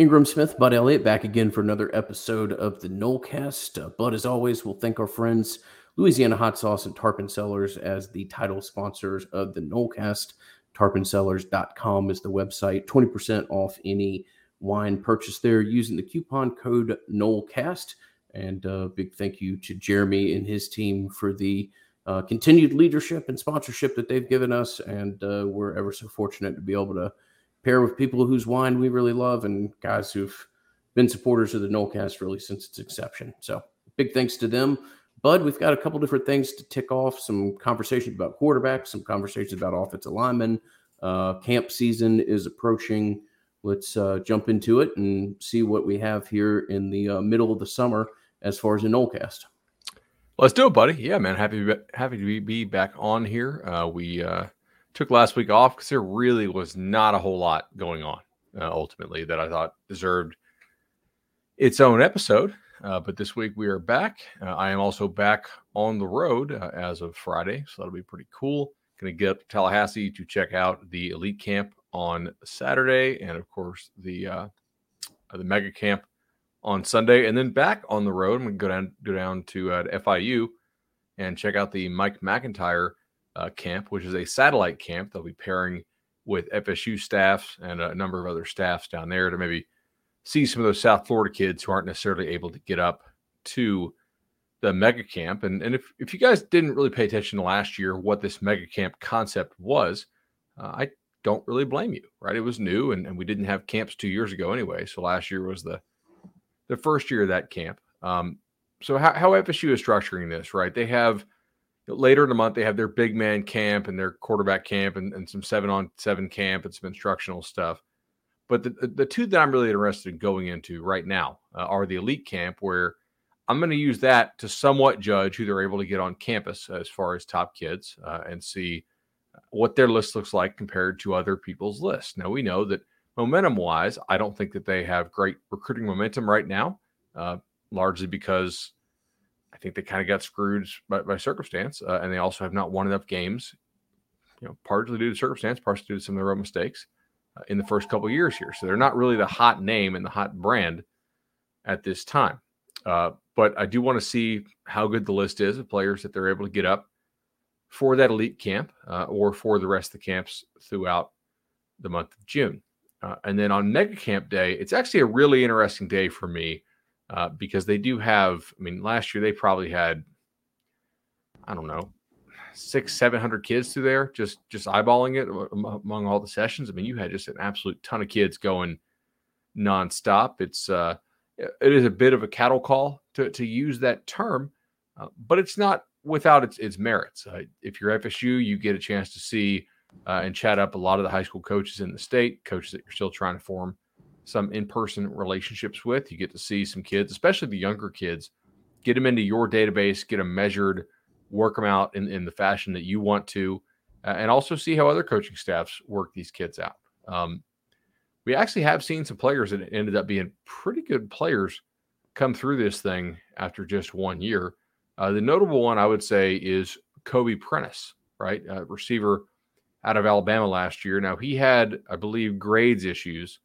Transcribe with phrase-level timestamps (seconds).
[0.00, 3.84] Ingram Smith, Bud Elliott, back again for another episode of the Nolecast.
[3.84, 5.58] Uh, Bud, as always, we'll thank our friends
[5.96, 10.32] Louisiana Hot Sauce and Tarpon Cellars as the title sponsors of the Nolecast.
[10.74, 12.86] TarponCellars.com is the website.
[12.86, 14.24] 20% off any
[14.60, 17.96] wine purchase there using the coupon code Nolecast.
[18.32, 21.70] And a uh, big thank you to Jeremy and his team for the
[22.06, 24.80] uh, continued leadership and sponsorship that they've given us.
[24.80, 27.12] And uh, we're ever so fortunate to be able to
[27.62, 30.46] pair with people whose wine we really love and guys who've
[30.94, 33.32] been supporters of the Nolecast really since its inception.
[33.40, 33.62] So
[33.96, 34.78] big thanks to them.
[35.22, 37.20] Bud, we've got a couple different things to tick off.
[37.20, 40.60] Some conversations about quarterbacks, some conversations about offensive linemen.
[41.02, 43.20] Uh, camp season is approaching.
[43.62, 47.52] Let's uh, jump into it and see what we have here in the uh, middle
[47.52, 48.08] of the summer
[48.40, 49.44] as far as the Nolecast.
[50.38, 50.94] Let's do it, buddy.
[50.94, 51.36] Yeah, man.
[51.36, 53.62] Happy happy to be back on here.
[53.66, 54.46] Uh, we uh,
[54.94, 58.20] took last week off because there really was not a whole lot going on
[58.58, 60.36] uh, ultimately that I thought deserved
[61.56, 62.54] its own episode.
[62.82, 64.20] Uh, but this week we are back.
[64.40, 68.02] Uh, I am also back on the road uh, as of Friday, so that'll be
[68.02, 68.72] pretty cool.
[68.98, 73.36] Going to get up to Tallahassee to check out the elite camp on Saturday, and
[73.36, 74.48] of course the uh,
[75.32, 76.04] the mega camp
[76.62, 78.40] on Sunday, and then back on the road.
[78.40, 80.48] I'm going to go down go down to uh, FIU
[81.18, 82.94] and check out the Mike MacIntyre
[83.40, 85.12] uh, camp, which is a satellite camp.
[85.12, 85.82] They'll be pairing
[86.26, 89.66] with FSU staffs and a number of other staffs down there to maybe
[90.24, 93.00] see some of those South Florida kids who aren't necessarily able to get up
[93.46, 93.94] to
[94.60, 95.42] the mega camp.
[95.42, 98.66] And, and if, if you guys didn't really pay attention last year, what this mega
[98.66, 100.06] camp concept was,
[100.58, 100.88] uh, I
[101.24, 102.36] don't really blame you, right?
[102.36, 104.84] It was new and, and we didn't have camps two years ago anyway.
[104.84, 105.80] So last year was the,
[106.68, 107.80] the first year of that camp.
[108.02, 108.38] Um,
[108.82, 110.74] so how, how FSU is structuring this, right?
[110.74, 111.24] They have–
[111.94, 115.12] later in the month they have their big man camp and their quarterback camp and,
[115.12, 117.82] and some seven on seven camp and some instructional stuff.
[118.48, 121.86] But the, the two that i'm really interested in going into right now uh, are
[121.86, 122.96] the elite camp where
[123.46, 126.68] i'm going to use that to somewhat judge who they're able to get on campus
[126.68, 128.84] as far as top kids uh, and see
[129.50, 132.16] what their list looks like compared to other people's lists.
[132.16, 132.82] Now we know that
[133.16, 136.78] momentum wise i don't think that they have great recruiting momentum right now
[137.14, 137.36] uh,
[137.70, 138.72] largely because
[139.60, 142.72] think they kind of got screwed by, by circumstance, uh, and they also have not
[142.72, 143.54] won enough games.
[144.40, 146.86] You know, partly due to circumstance, partly due to some of their own mistakes
[147.36, 148.54] uh, in the first couple years here.
[148.58, 150.82] So they're not really the hot name and the hot brand
[151.66, 152.40] at this time.
[152.86, 156.12] Uh, but I do want to see how good the list is of players that
[156.12, 156.88] they're able to get up
[157.68, 161.10] for that elite camp uh, or for the rest of the camps throughout
[161.80, 162.62] the month of June.
[163.02, 166.62] Uh, and then on Mega Camp Day, it's actually a really interesting day for me
[167.10, 168.44] uh, because they do have.
[168.58, 170.04] I mean, last year they probably had,
[171.44, 171.92] I don't know,
[172.54, 175.28] six, seven hundred kids through there, just just eyeballing it
[175.84, 176.70] among all the sessions.
[176.70, 178.78] I mean, you had just an absolute ton of kids going
[179.56, 180.40] nonstop.
[180.40, 180.96] It's uh,
[181.38, 184.52] it is a bit of a cattle call to to use that term,
[184.98, 187.26] uh, but it's not without its its merits.
[187.26, 189.66] Uh, if you're FSU, you get a chance to see
[190.06, 192.70] uh, and chat up a lot of the high school coaches in the state, coaches
[192.70, 193.76] that you're still trying to form
[194.30, 196.10] some in-person relationships with.
[196.10, 198.30] You get to see some kids, especially the younger kids,
[198.84, 200.86] get them into your database, get them measured,
[201.30, 203.62] work them out in, in the fashion that you want to,
[204.04, 206.76] uh, and also see how other coaching staffs work these kids out.
[207.08, 207.42] Um,
[208.24, 211.60] we actually have seen some players that ended up being pretty good players
[212.14, 214.54] come through this thing after just one year.
[214.98, 218.42] Uh, the notable one I would say is Kobe Prentice, right?
[218.48, 219.24] Uh, receiver
[219.84, 221.00] out of Alabama last year.
[221.00, 223.40] Now he had, I believe, grades issues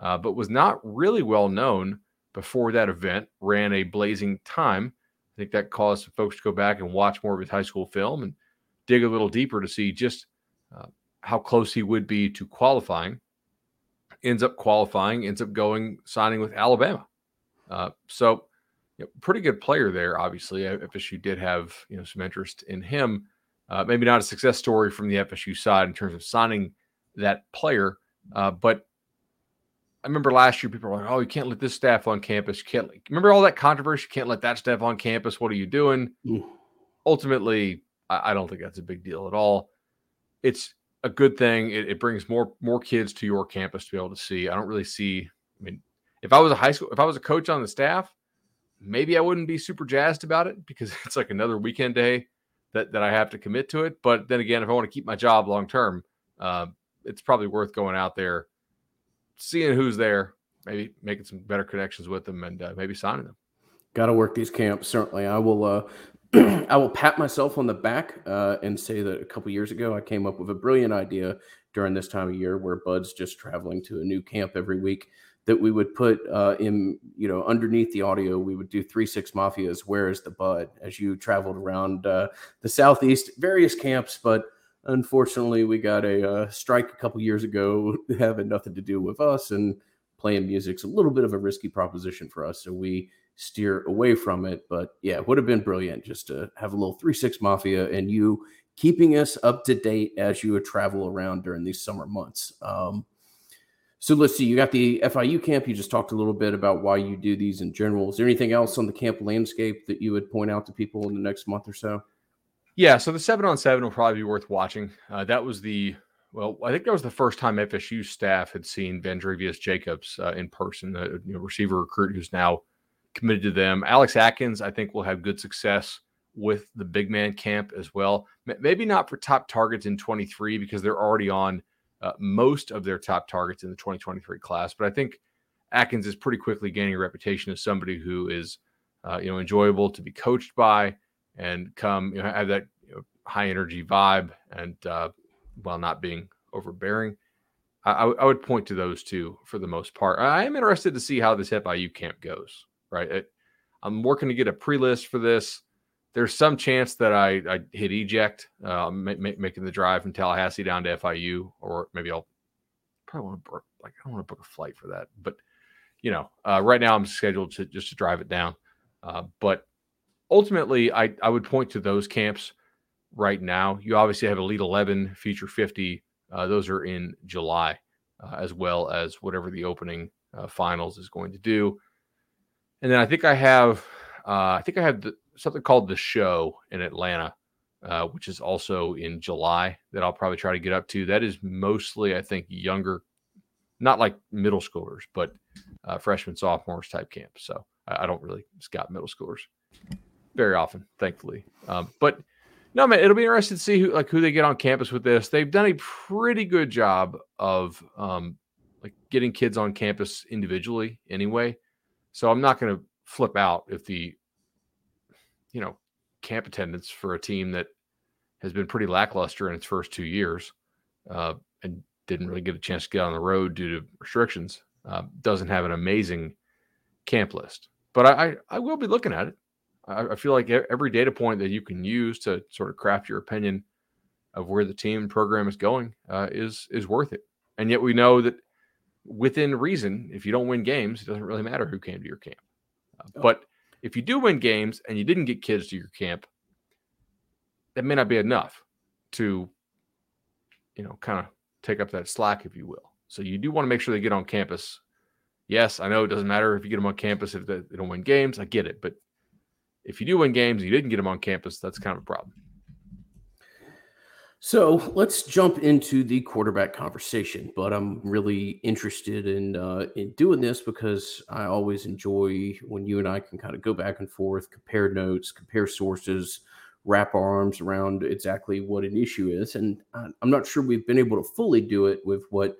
[0.00, 2.00] uh, but was not really well known
[2.34, 3.28] before that event.
[3.40, 4.92] Ran a blazing time.
[5.36, 7.86] I think that caused folks to go back and watch more of his high school
[7.86, 8.34] film and
[8.86, 10.26] dig a little deeper to see just
[10.76, 10.86] uh,
[11.20, 13.20] how close he would be to qualifying.
[14.22, 17.06] Ends up qualifying, ends up going signing with Alabama.
[17.70, 18.46] Uh, so,
[18.98, 20.18] you know, pretty good player there.
[20.18, 23.26] Obviously, FSU did have you know some interest in him.
[23.68, 26.72] Uh, maybe not a success story from the FSU side in terms of signing
[27.14, 27.98] that player,
[28.34, 28.86] uh, but
[30.02, 32.58] I remember last year people were like, "Oh, you can't let this staff on campus.
[32.58, 34.04] You can't remember all that controversy.
[34.04, 35.40] You can't let that staff on campus.
[35.40, 36.44] What are you doing?" Mm.
[37.04, 39.70] Ultimately, I, I, don't think that's a big deal at all.
[40.42, 40.74] It's
[41.04, 41.70] a good thing.
[41.70, 44.48] It, it, brings more more kids to your campus to be able to see.
[44.48, 45.28] I don't really see.
[45.60, 45.82] I mean,
[46.22, 48.12] if I was a high school, if I was a coach on the staff,
[48.80, 52.26] maybe I wouldn't be super jazzed about it because it's like another weekend day
[52.72, 54.00] that that I have to commit to it.
[54.02, 56.04] But then again, if I want to keep my job long term,
[56.38, 56.66] uh,
[57.04, 58.46] it's probably worth going out there
[59.40, 60.34] seeing who's there,
[60.66, 63.36] maybe making some better connections with them, and uh, maybe signing them.
[63.94, 64.86] Got to work these camps.
[64.86, 65.64] Certainly, I will.
[65.64, 65.82] Uh,
[66.68, 69.96] I will pat myself on the back uh, and say that a couple years ago
[69.96, 71.38] I came up with a brilliant idea
[71.74, 75.08] during this time of year where Bud's just traveling to a new camp every week
[75.46, 79.06] that we would put uh, in, you know, underneath the audio, we would do three
[79.06, 79.80] six mafias.
[79.80, 80.68] Where is the bud?
[80.80, 82.28] As you traveled around uh,
[82.60, 84.44] the southeast, various camps, but
[84.84, 89.20] unfortunately, we got a uh, strike a couple years ago, having nothing to do with
[89.20, 89.76] us, and
[90.18, 94.14] playing music's a little bit of a risky proposition for us, so we steer away
[94.14, 94.66] from it.
[94.68, 97.90] But yeah, it would have been brilliant just to have a little three six mafia
[97.90, 98.44] and you
[98.76, 102.52] keeping us up to date as you would travel around during these summer months.
[102.62, 103.04] Um,
[103.98, 105.68] so let's see, you got the FIU camp.
[105.68, 108.08] You just talked a little bit about why you do these in general.
[108.08, 111.08] Is there anything else on the camp landscape that you would point out to people
[111.08, 112.02] in the next month or so?
[112.80, 114.90] Yeah, so the seven on seven will probably be worth watching.
[115.10, 115.96] Uh, that was the
[116.32, 120.32] well, I think that was the first time FSU staff had seen Vandrevius Jacobs uh,
[120.32, 122.62] in person, the you know, receiver recruit who's now
[123.14, 123.84] committed to them.
[123.86, 126.00] Alex Atkins, I think, will have good success
[126.34, 128.26] with the big man camp as well.
[128.46, 131.62] Maybe not for top targets in 23 because they're already on
[132.00, 134.72] uh, most of their top targets in the 2023 class.
[134.72, 135.20] But I think
[135.72, 138.56] Atkins is pretty quickly gaining a reputation as somebody who is,
[139.04, 140.96] uh, you know, enjoyable to be coached by
[141.36, 145.10] and come, you know, have that you know, high energy vibe and uh,
[145.62, 147.16] while not being overbearing.
[147.84, 150.18] I, I, would point to those two for the most part.
[150.18, 152.66] I am interested to see how this FIU camp goes.
[152.90, 153.32] Right, it,
[153.82, 155.62] I'm working to get a pre-list for this
[156.12, 160.12] there's some chance that I, I hit eject, uh, ma- ma- making the drive from
[160.12, 162.26] Tallahassee down to FIU, or maybe I'll
[163.06, 165.08] probably want to book, like I don't want to book a flight for that.
[165.22, 165.36] But
[166.02, 168.56] you know, uh, right now I'm scheduled to just to drive it down.
[169.02, 169.66] Uh, but
[170.30, 172.52] ultimately, I I would point to those camps
[173.14, 173.78] right now.
[173.82, 176.02] You obviously have Elite 11, Future 50.
[176.32, 177.78] Uh, those are in July,
[178.22, 181.78] uh, as well as whatever the opening uh, finals is going to do.
[182.82, 183.84] And then I think I have,
[184.24, 187.34] I think I have the, something called the Show in Atlanta,
[187.84, 191.04] uh, which is also in July that I'll probably try to get up to.
[191.06, 193.02] That is mostly, I think, younger,
[193.80, 195.32] not like middle schoolers, but
[195.84, 197.32] uh, freshmen, sophomores type camp.
[197.38, 199.40] So I, I, don't really scout middle schoolers
[200.40, 201.44] very often, thankfully.
[201.68, 202.18] Um, but
[202.72, 205.02] no, man, it'll be interesting to see who like who they get on campus with
[205.02, 205.28] this.
[205.28, 208.36] They've done a pretty good job of um,
[208.82, 211.56] like getting kids on campus individually, anyway.
[212.12, 214.14] So I'm not going to flip out if the
[215.52, 215.76] you know,
[216.22, 217.66] camp attendance for a team that
[218.42, 220.52] has been pretty lackluster in its first two years
[221.10, 224.62] uh, and didn't really get a chance to get on the road due to restrictions.
[224.88, 226.34] Uh, doesn't have an amazing
[227.04, 229.36] camp list, but I, I, I will be looking at it.
[229.90, 233.08] I, I, feel like every data point that you can use to sort of craft
[233.08, 233.64] your opinion
[234.34, 237.22] of where the team program is going uh, is is worth it.
[237.58, 238.36] And yet we know that
[239.04, 242.16] within reason, if you don't win games, it doesn't really matter who came to your
[242.16, 242.40] camp.
[242.98, 243.44] Uh, but
[243.82, 246.26] if you do win games and you didn't get kids to your camp,
[247.74, 248.62] that may not be enough
[249.12, 249.48] to,
[250.76, 251.26] you know, kind of
[251.62, 252.92] take up that slack, if you will.
[253.08, 254.80] So you do want to make sure they get on campus.
[255.48, 257.88] Yes, I know it doesn't matter if you get them on campus if they don't
[257.88, 258.38] win games.
[258.38, 258.94] I get it, but
[259.84, 262.02] if you do win games and you didn't get them on campus, that's kind of
[262.02, 262.32] a problem.
[264.42, 267.52] So let's jump into the quarterback conversation.
[267.54, 272.98] But I'm really interested in uh, in doing this because I always enjoy when you
[272.98, 276.40] and I can kind of go back and forth, compare notes, compare sources,
[276.86, 279.56] wrap our arms around exactly what an issue is.
[279.56, 282.56] And I'm not sure we've been able to fully do it with what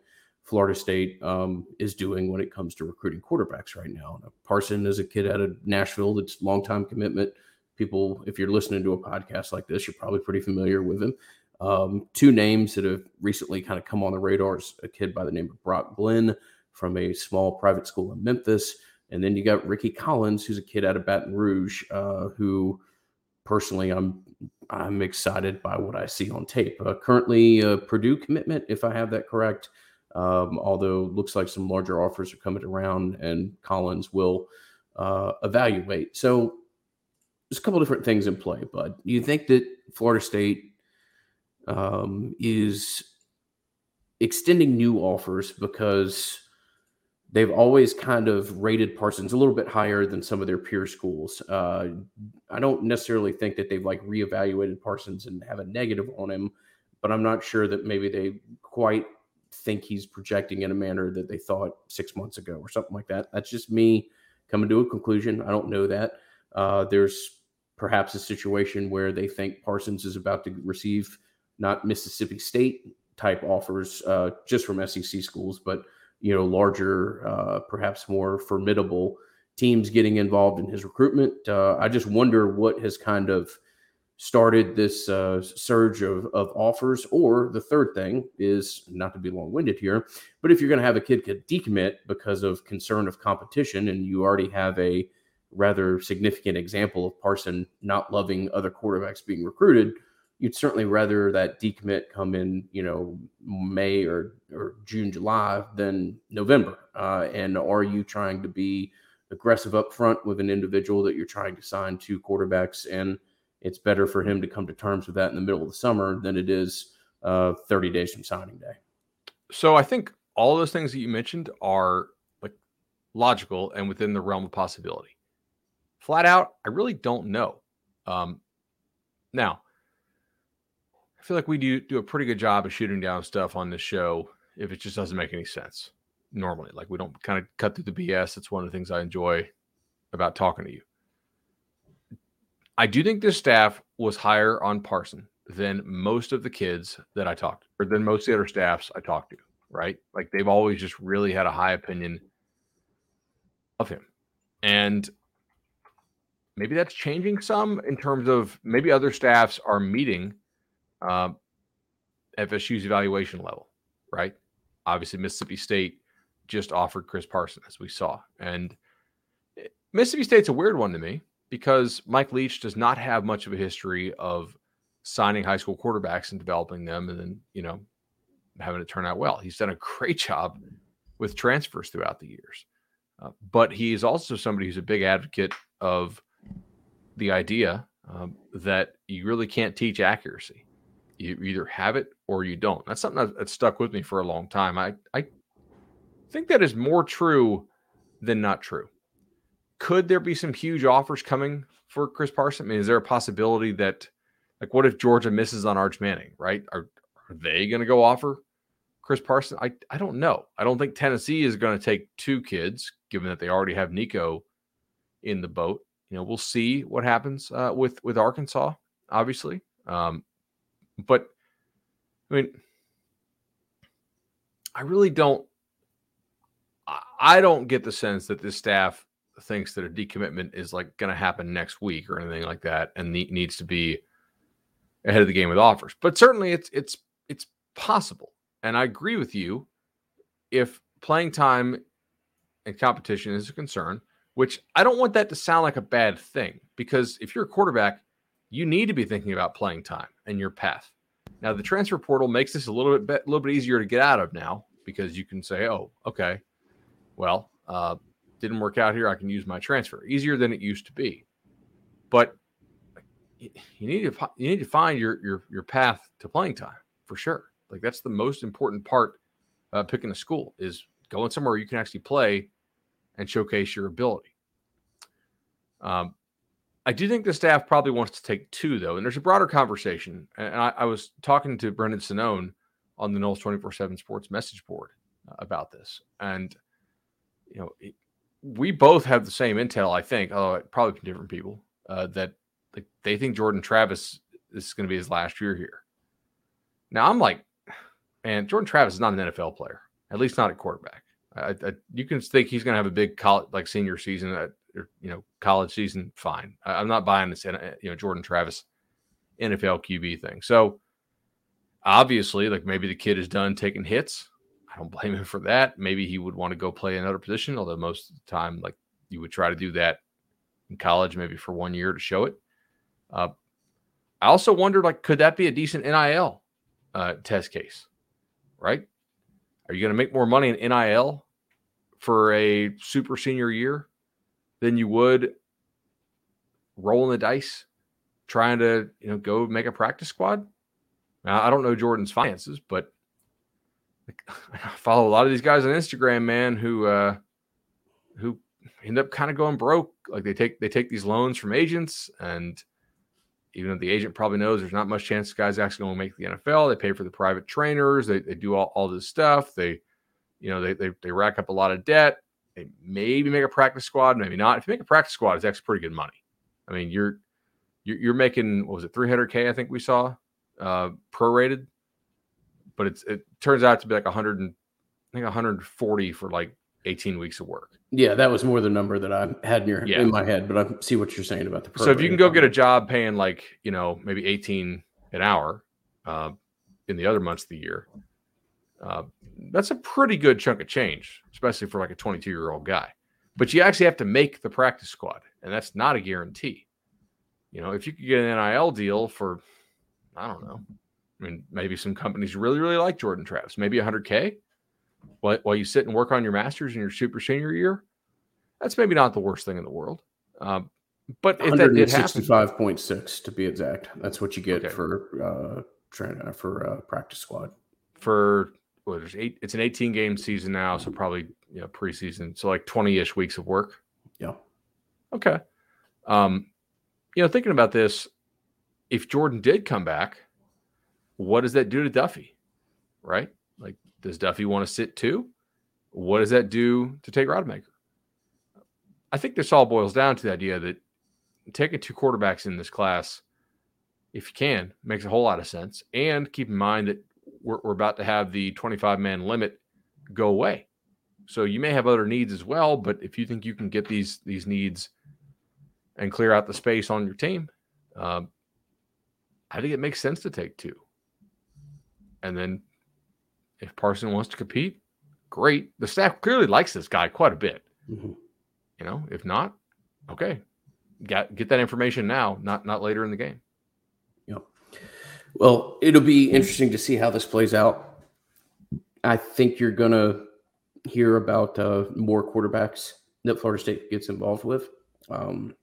[0.51, 4.21] Florida State um, is doing when it comes to recruiting quarterbacks right now.
[4.45, 7.33] Parson is a kid out of Nashville that's long time commitment.
[7.77, 11.15] People, if you're listening to a podcast like this, you're probably pretty familiar with him.
[11.61, 15.15] Um, two names that have recently kind of come on the radar is a kid
[15.15, 16.35] by the name of Brock Glenn
[16.73, 18.75] from a small private school in Memphis.
[19.11, 22.81] And then you got Rickie Collins, who's a kid out of Baton Rouge, uh, who
[23.45, 24.25] personally I'm
[24.69, 26.81] I'm excited by what I see on tape.
[26.85, 29.69] Uh, currently, a Purdue commitment, if I have that correct.
[30.15, 34.49] Um, although looks like some larger offers are coming around, and Collins will
[34.97, 36.17] uh, evaluate.
[36.17, 36.55] So
[37.49, 38.63] there's a couple different things in play.
[38.73, 39.65] But you think that
[39.95, 40.73] Florida State
[41.67, 43.03] um, is
[44.21, 46.39] extending new offers because
[47.33, 50.87] they've always kind of rated Parsons a little bit higher than some of their peer
[50.87, 51.41] schools.
[51.49, 51.89] Uh,
[52.51, 56.53] I don't necessarily think that they've like reevaluated Parsons and have a negative on him,
[57.01, 59.07] but I'm not sure that maybe they quite
[59.53, 63.09] think he's projecting in a manner that they thought six months ago or something like
[63.09, 63.27] that.
[63.33, 64.11] That's just me
[64.49, 65.43] coming to a conclusion.
[65.43, 66.13] I don't know that.
[66.55, 67.41] Uh, there's
[67.77, 71.19] perhaps a situation where they think Parsons is about to receive
[71.59, 75.85] not Mississippi State type offers uh, just from SEC schools, but
[76.21, 79.17] you know larger, uh, perhaps more formidable
[79.57, 81.35] teams getting involved in his recruitment.
[81.47, 83.51] Uh, I just wonder what has kind of
[84.23, 87.07] started this uh, surge of, of offers.
[87.11, 90.09] Or the third thing is not to be long winded here,
[90.43, 94.05] but if you're going to have a kid decommit because of concern of competition and
[94.05, 95.09] you already have a
[95.53, 99.95] rather significant example of Parson not loving other quarterbacks being recruited,
[100.39, 106.21] you'd certainly rather that decommit come in, you know, May or, or June, July than
[106.29, 106.79] November.
[106.95, 108.93] Uh, and are you trying to be
[109.31, 113.19] aggressive up front with an individual that you're trying to sign two quarterbacks and
[113.61, 115.75] it's better for him to come to terms with that in the middle of the
[115.75, 118.73] summer than it is uh, 30 days from signing day.
[119.53, 122.07] So I think all those things that you mentioned are
[122.43, 122.53] like
[123.15, 125.17] logical and within the realm of possibility.
[125.99, 127.57] Flat out, I really don't know.
[128.07, 128.41] Um,
[129.33, 129.61] now,
[131.19, 133.69] I feel like we do do a pretty good job of shooting down stuff on
[133.69, 135.91] this show if it just doesn't make any sense
[136.33, 136.71] normally.
[136.73, 138.37] Like we don't kind of cut through the BS.
[138.37, 139.49] It's one of the things I enjoy
[140.13, 140.81] about talking to you.
[142.81, 147.29] I do think this staff was higher on Parson than most of the kids that
[147.29, 149.37] I talked, or than most of the other staffs I talked to.
[149.69, 149.99] Right?
[150.15, 152.23] Like they've always just really had a high opinion
[153.79, 154.07] of him,
[154.63, 155.11] and
[156.57, 160.33] maybe that's changing some in terms of maybe other staffs are meeting
[161.03, 161.37] um,
[162.39, 163.69] FSU's evaluation level.
[164.11, 164.35] Right?
[164.87, 165.99] Obviously, Mississippi State
[166.49, 168.75] just offered Chris Parson, as we saw, and
[169.59, 173.47] eh, Mississippi State's a weird one to me because Mike Leach does not have much
[173.47, 174.57] of a history of
[175.03, 177.81] signing high school quarterbacks and developing them and then, you know,
[178.61, 179.39] having it turn out well.
[179.39, 180.59] He's done a great job
[181.19, 182.67] with transfers throughout the years.
[183.21, 186.23] Uh, but he's also somebody who's a big advocate of
[187.17, 190.65] the idea um, that you really can't teach accuracy.
[191.19, 192.85] You either have it or you don't.
[192.87, 194.79] That's something that's stuck with me for a long time.
[194.79, 195.27] I, I
[196.31, 197.67] think that is more true
[198.23, 198.89] than not true
[199.81, 202.67] could there be some huge offers coming for Chris Parson?
[202.67, 204.09] I mean, is there a possibility that,
[204.61, 206.63] like, what if Georgia misses on Arch Manning, right?
[206.73, 206.91] Are,
[207.29, 208.45] are they going to go offer
[209.03, 209.59] Chris Parson?
[209.61, 210.45] I, I don't know.
[210.57, 213.91] I don't think Tennessee is going to take two kids, given that they already have
[213.91, 214.45] Nico
[215.23, 215.81] in the boat.
[216.11, 218.75] You know, we'll see what happens uh, with with Arkansas,
[219.11, 219.63] obviously.
[219.87, 220.25] Um,
[221.07, 221.29] but
[222.31, 222.51] I mean,
[224.75, 225.47] I really don't.
[227.21, 229.07] I don't get the sense that this staff
[229.43, 232.93] thinks that a decommitment is like going to happen next week or anything like that,
[232.97, 233.99] and needs to be
[235.05, 235.95] ahead of the game with offers.
[236.01, 236.97] But certainly, it's it's
[237.29, 238.33] it's possible,
[238.63, 239.67] and I agree with you.
[240.51, 241.79] If playing time
[242.67, 244.01] and competition is a concern,
[244.35, 247.49] which I don't want that to sound like a bad thing, because if you're a
[247.49, 248.03] quarterback,
[248.51, 250.91] you need to be thinking about playing time and your path.
[251.41, 254.03] Now, the transfer portal makes this a little bit a little bit easier to get
[254.03, 256.41] out of now because you can say, "Oh, okay,
[257.17, 257.97] well, uh,
[258.41, 259.09] didn't work out here.
[259.09, 260.05] I can use my transfer.
[260.05, 261.25] Easier than it used to be.
[262.11, 262.35] But
[263.39, 266.75] you need to you need to find your your your path to playing time
[267.07, 267.45] for sure.
[267.71, 269.21] Like that's the most important part
[269.87, 272.49] picking a school is going somewhere you can actually play
[273.19, 274.35] and showcase your ability.
[275.81, 276.15] Um,
[276.87, 279.47] I do think the staff probably wants to take two though, and there's a broader
[279.47, 280.27] conversation.
[280.39, 282.53] And I, I was talking to Brendan Sonnone
[282.99, 284.91] on the Noles 24/7 Sports message board
[285.31, 286.55] uh, about this, and
[287.53, 287.71] you know,
[288.43, 292.33] we both have the same intel, I think, although probably from different people, uh, that
[292.75, 294.21] like they think Jordan Travis
[294.53, 295.83] is going to be his last year here.
[296.91, 297.45] Now I'm like,
[298.25, 301.03] man, Jordan Travis is not an NFL player, at least not at quarterback.
[301.37, 304.33] I, I, you can think he's going to have a big college, like senior season,
[304.35, 306.11] at, or, you know, college season.
[306.17, 308.65] Fine, I, am not buying this, uh, you know, Jordan Travis
[309.41, 310.43] NFL QB thing.
[310.43, 310.81] So
[311.85, 314.29] obviously, like maybe the kid is done taking hits.
[314.73, 315.79] I don't blame him for that.
[315.79, 318.77] Maybe he would want to go play another position, although most of the time, like
[319.09, 319.99] you would try to do that
[320.71, 322.35] in college, maybe for one year to show it.
[323.13, 323.29] Uh,
[324.23, 326.43] I also wondered, like, could that be a decent NIL
[326.95, 327.87] uh, test case?
[328.59, 328.87] Right?
[329.69, 331.25] Are you going to make more money in NIL
[331.99, 333.89] for a super senior year
[334.61, 335.35] than you would
[336.77, 337.67] rolling the dice,
[338.27, 340.47] trying to you know go make a practice squad?
[341.25, 342.93] Now, I don't know Jordan's finances, but
[344.53, 347.17] I follow a lot of these guys on Instagram, man, who uh
[348.17, 348.39] who
[348.85, 349.93] end up kind of going broke.
[350.09, 352.63] Like they take they take these loans from agents, and
[353.55, 355.99] even though the agent probably knows there's not much chance this guy's actually going to
[355.99, 359.09] make the NFL, they pay for the private trainers, they, they do all, all this
[359.09, 359.55] stuff.
[359.57, 359.81] They,
[360.39, 362.19] you know, they, they they rack up a lot of debt.
[362.57, 364.59] They maybe make a practice squad, maybe not.
[364.59, 366.13] If you make a practice squad, it's actually pretty good money.
[366.69, 367.21] I mean, you're
[367.85, 369.49] you're, you're making what was it 300k?
[369.49, 370.15] I think we saw
[370.61, 371.67] uh, prorated
[372.81, 374.55] but it's it turns out to be like 100 and
[375.13, 376.57] I think 140 for like
[376.87, 377.73] 18 weeks of work.
[377.91, 380.01] Yeah, that was more the number that I had in your yeah.
[380.01, 381.79] in my head, but I see what you're saying about the.
[381.79, 384.83] So if you can go get a job paying like you know maybe 18
[385.13, 385.63] an hour
[386.07, 386.31] uh,
[386.89, 387.87] in the other months of the year,
[388.83, 389.03] uh,
[389.53, 392.89] that's a pretty good chunk of change, especially for like a 22 year old guy.
[393.37, 396.67] But you actually have to make the practice squad, and that's not a guarantee.
[397.53, 399.41] You know, if you could get an NIL deal for,
[400.17, 400.61] I don't know,
[401.21, 404.37] I mean, maybe some companies really, really like Jordan Travis, maybe 100K
[405.21, 407.85] while, while you sit and work on your master's in your super senior year.
[408.61, 410.03] That's maybe not the worst thing in the world.
[410.41, 410.71] Um,
[411.23, 414.75] but if that did happen, 65.6 to be exact, that's what you get okay.
[414.75, 417.51] for uh, trying uh, for uh, practice squad.
[417.95, 418.53] For
[418.85, 422.49] what there's eight, it's an 18 game season now, so probably you know preseason, so
[422.49, 423.83] like 20 ish weeks of work.
[424.19, 424.35] Yeah.
[425.13, 425.39] Okay.
[426.07, 426.47] Um,
[427.17, 428.07] you know, thinking about this,
[428.91, 430.19] if Jordan did come back,
[431.21, 432.35] what does that do to Duffy?
[433.03, 433.29] Right?
[433.59, 435.29] Like, does Duffy want to sit too?
[435.91, 437.65] What does that do to Tate Rodemaker?
[439.13, 440.79] I think this all boils down to the idea that
[441.53, 443.21] taking two quarterbacks in this class,
[444.15, 445.83] if you can, makes a whole lot of sense.
[445.93, 447.05] And keep in mind that
[447.43, 449.61] we're, we're about to have the 25 man limit
[450.15, 450.69] go away.
[451.27, 453.87] So you may have other needs as well, but if you think you can get
[453.87, 454.89] these these needs
[455.97, 457.49] and clear out the space on your team,
[457.95, 458.29] um,
[459.51, 460.75] I think it makes sense to take two.
[462.23, 462.63] And then
[463.61, 464.81] if Parson wants to compete,
[465.29, 465.71] great.
[465.79, 467.63] The staff clearly likes this guy quite a bit.
[467.91, 468.13] Mm-hmm.
[468.79, 469.55] You know, if not,
[470.11, 470.41] okay,
[471.05, 473.41] get get that information now, not not later in the game.
[474.27, 474.39] Yeah.
[475.35, 478.01] Well, it'll be interesting to see how this plays out.
[479.05, 480.21] I think you're gonna
[480.85, 482.93] hear about uh, more quarterbacks
[483.25, 484.71] that Florida State gets involved with.
[485.11, 485.55] Um,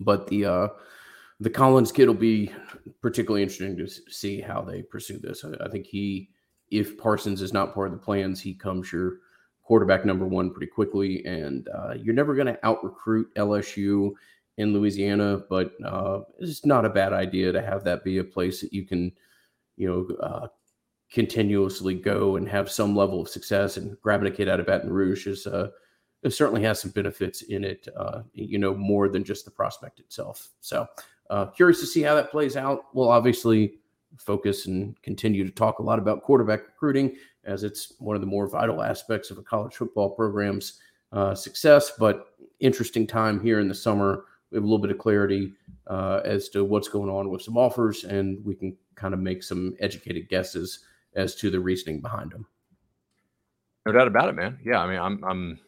[0.00, 0.68] but the uh,
[1.40, 2.50] the Collins kid will be
[3.02, 5.44] particularly interesting to see how they pursue this.
[5.44, 6.30] I, I, think he,
[6.70, 9.18] if Parsons is not part of the plans, he comes your
[9.62, 14.12] quarterback number one pretty quickly, and uh, you're never going to out recruit LSU
[14.56, 18.60] in Louisiana, but uh, it's not a bad idea to have that be a place
[18.62, 19.12] that you can,
[19.76, 20.46] you know, uh,
[21.12, 23.76] continuously go and have some level of success.
[23.76, 25.68] And grabbing a kid out of Baton Rouge is uh,
[26.22, 30.00] it certainly has some benefits in it, uh, you know, more than just the prospect
[30.00, 30.48] itself.
[30.60, 30.86] So
[31.30, 32.84] uh, curious to see how that plays out.
[32.94, 33.74] We'll obviously
[34.18, 38.26] focus and continue to talk a lot about quarterback recruiting as it's one of the
[38.26, 40.80] more vital aspects of a college football program's
[41.12, 41.92] uh, success.
[41.98, 42.28] But
[42.60, 44.24] interesting time here in the summer.
[44.50, 45.54] We have a little bit of clarity
[45.86, 49.42] uh, as to what's going on with some offers, and we can kind of make
[49.42, 50.80] some educated guesses
[51.14, 52.46] as to the reasoning behind them.
[53.84, 54.58] No doubt about it, man.
[54.64, 55.58] Yeah, I mean, I'm I'm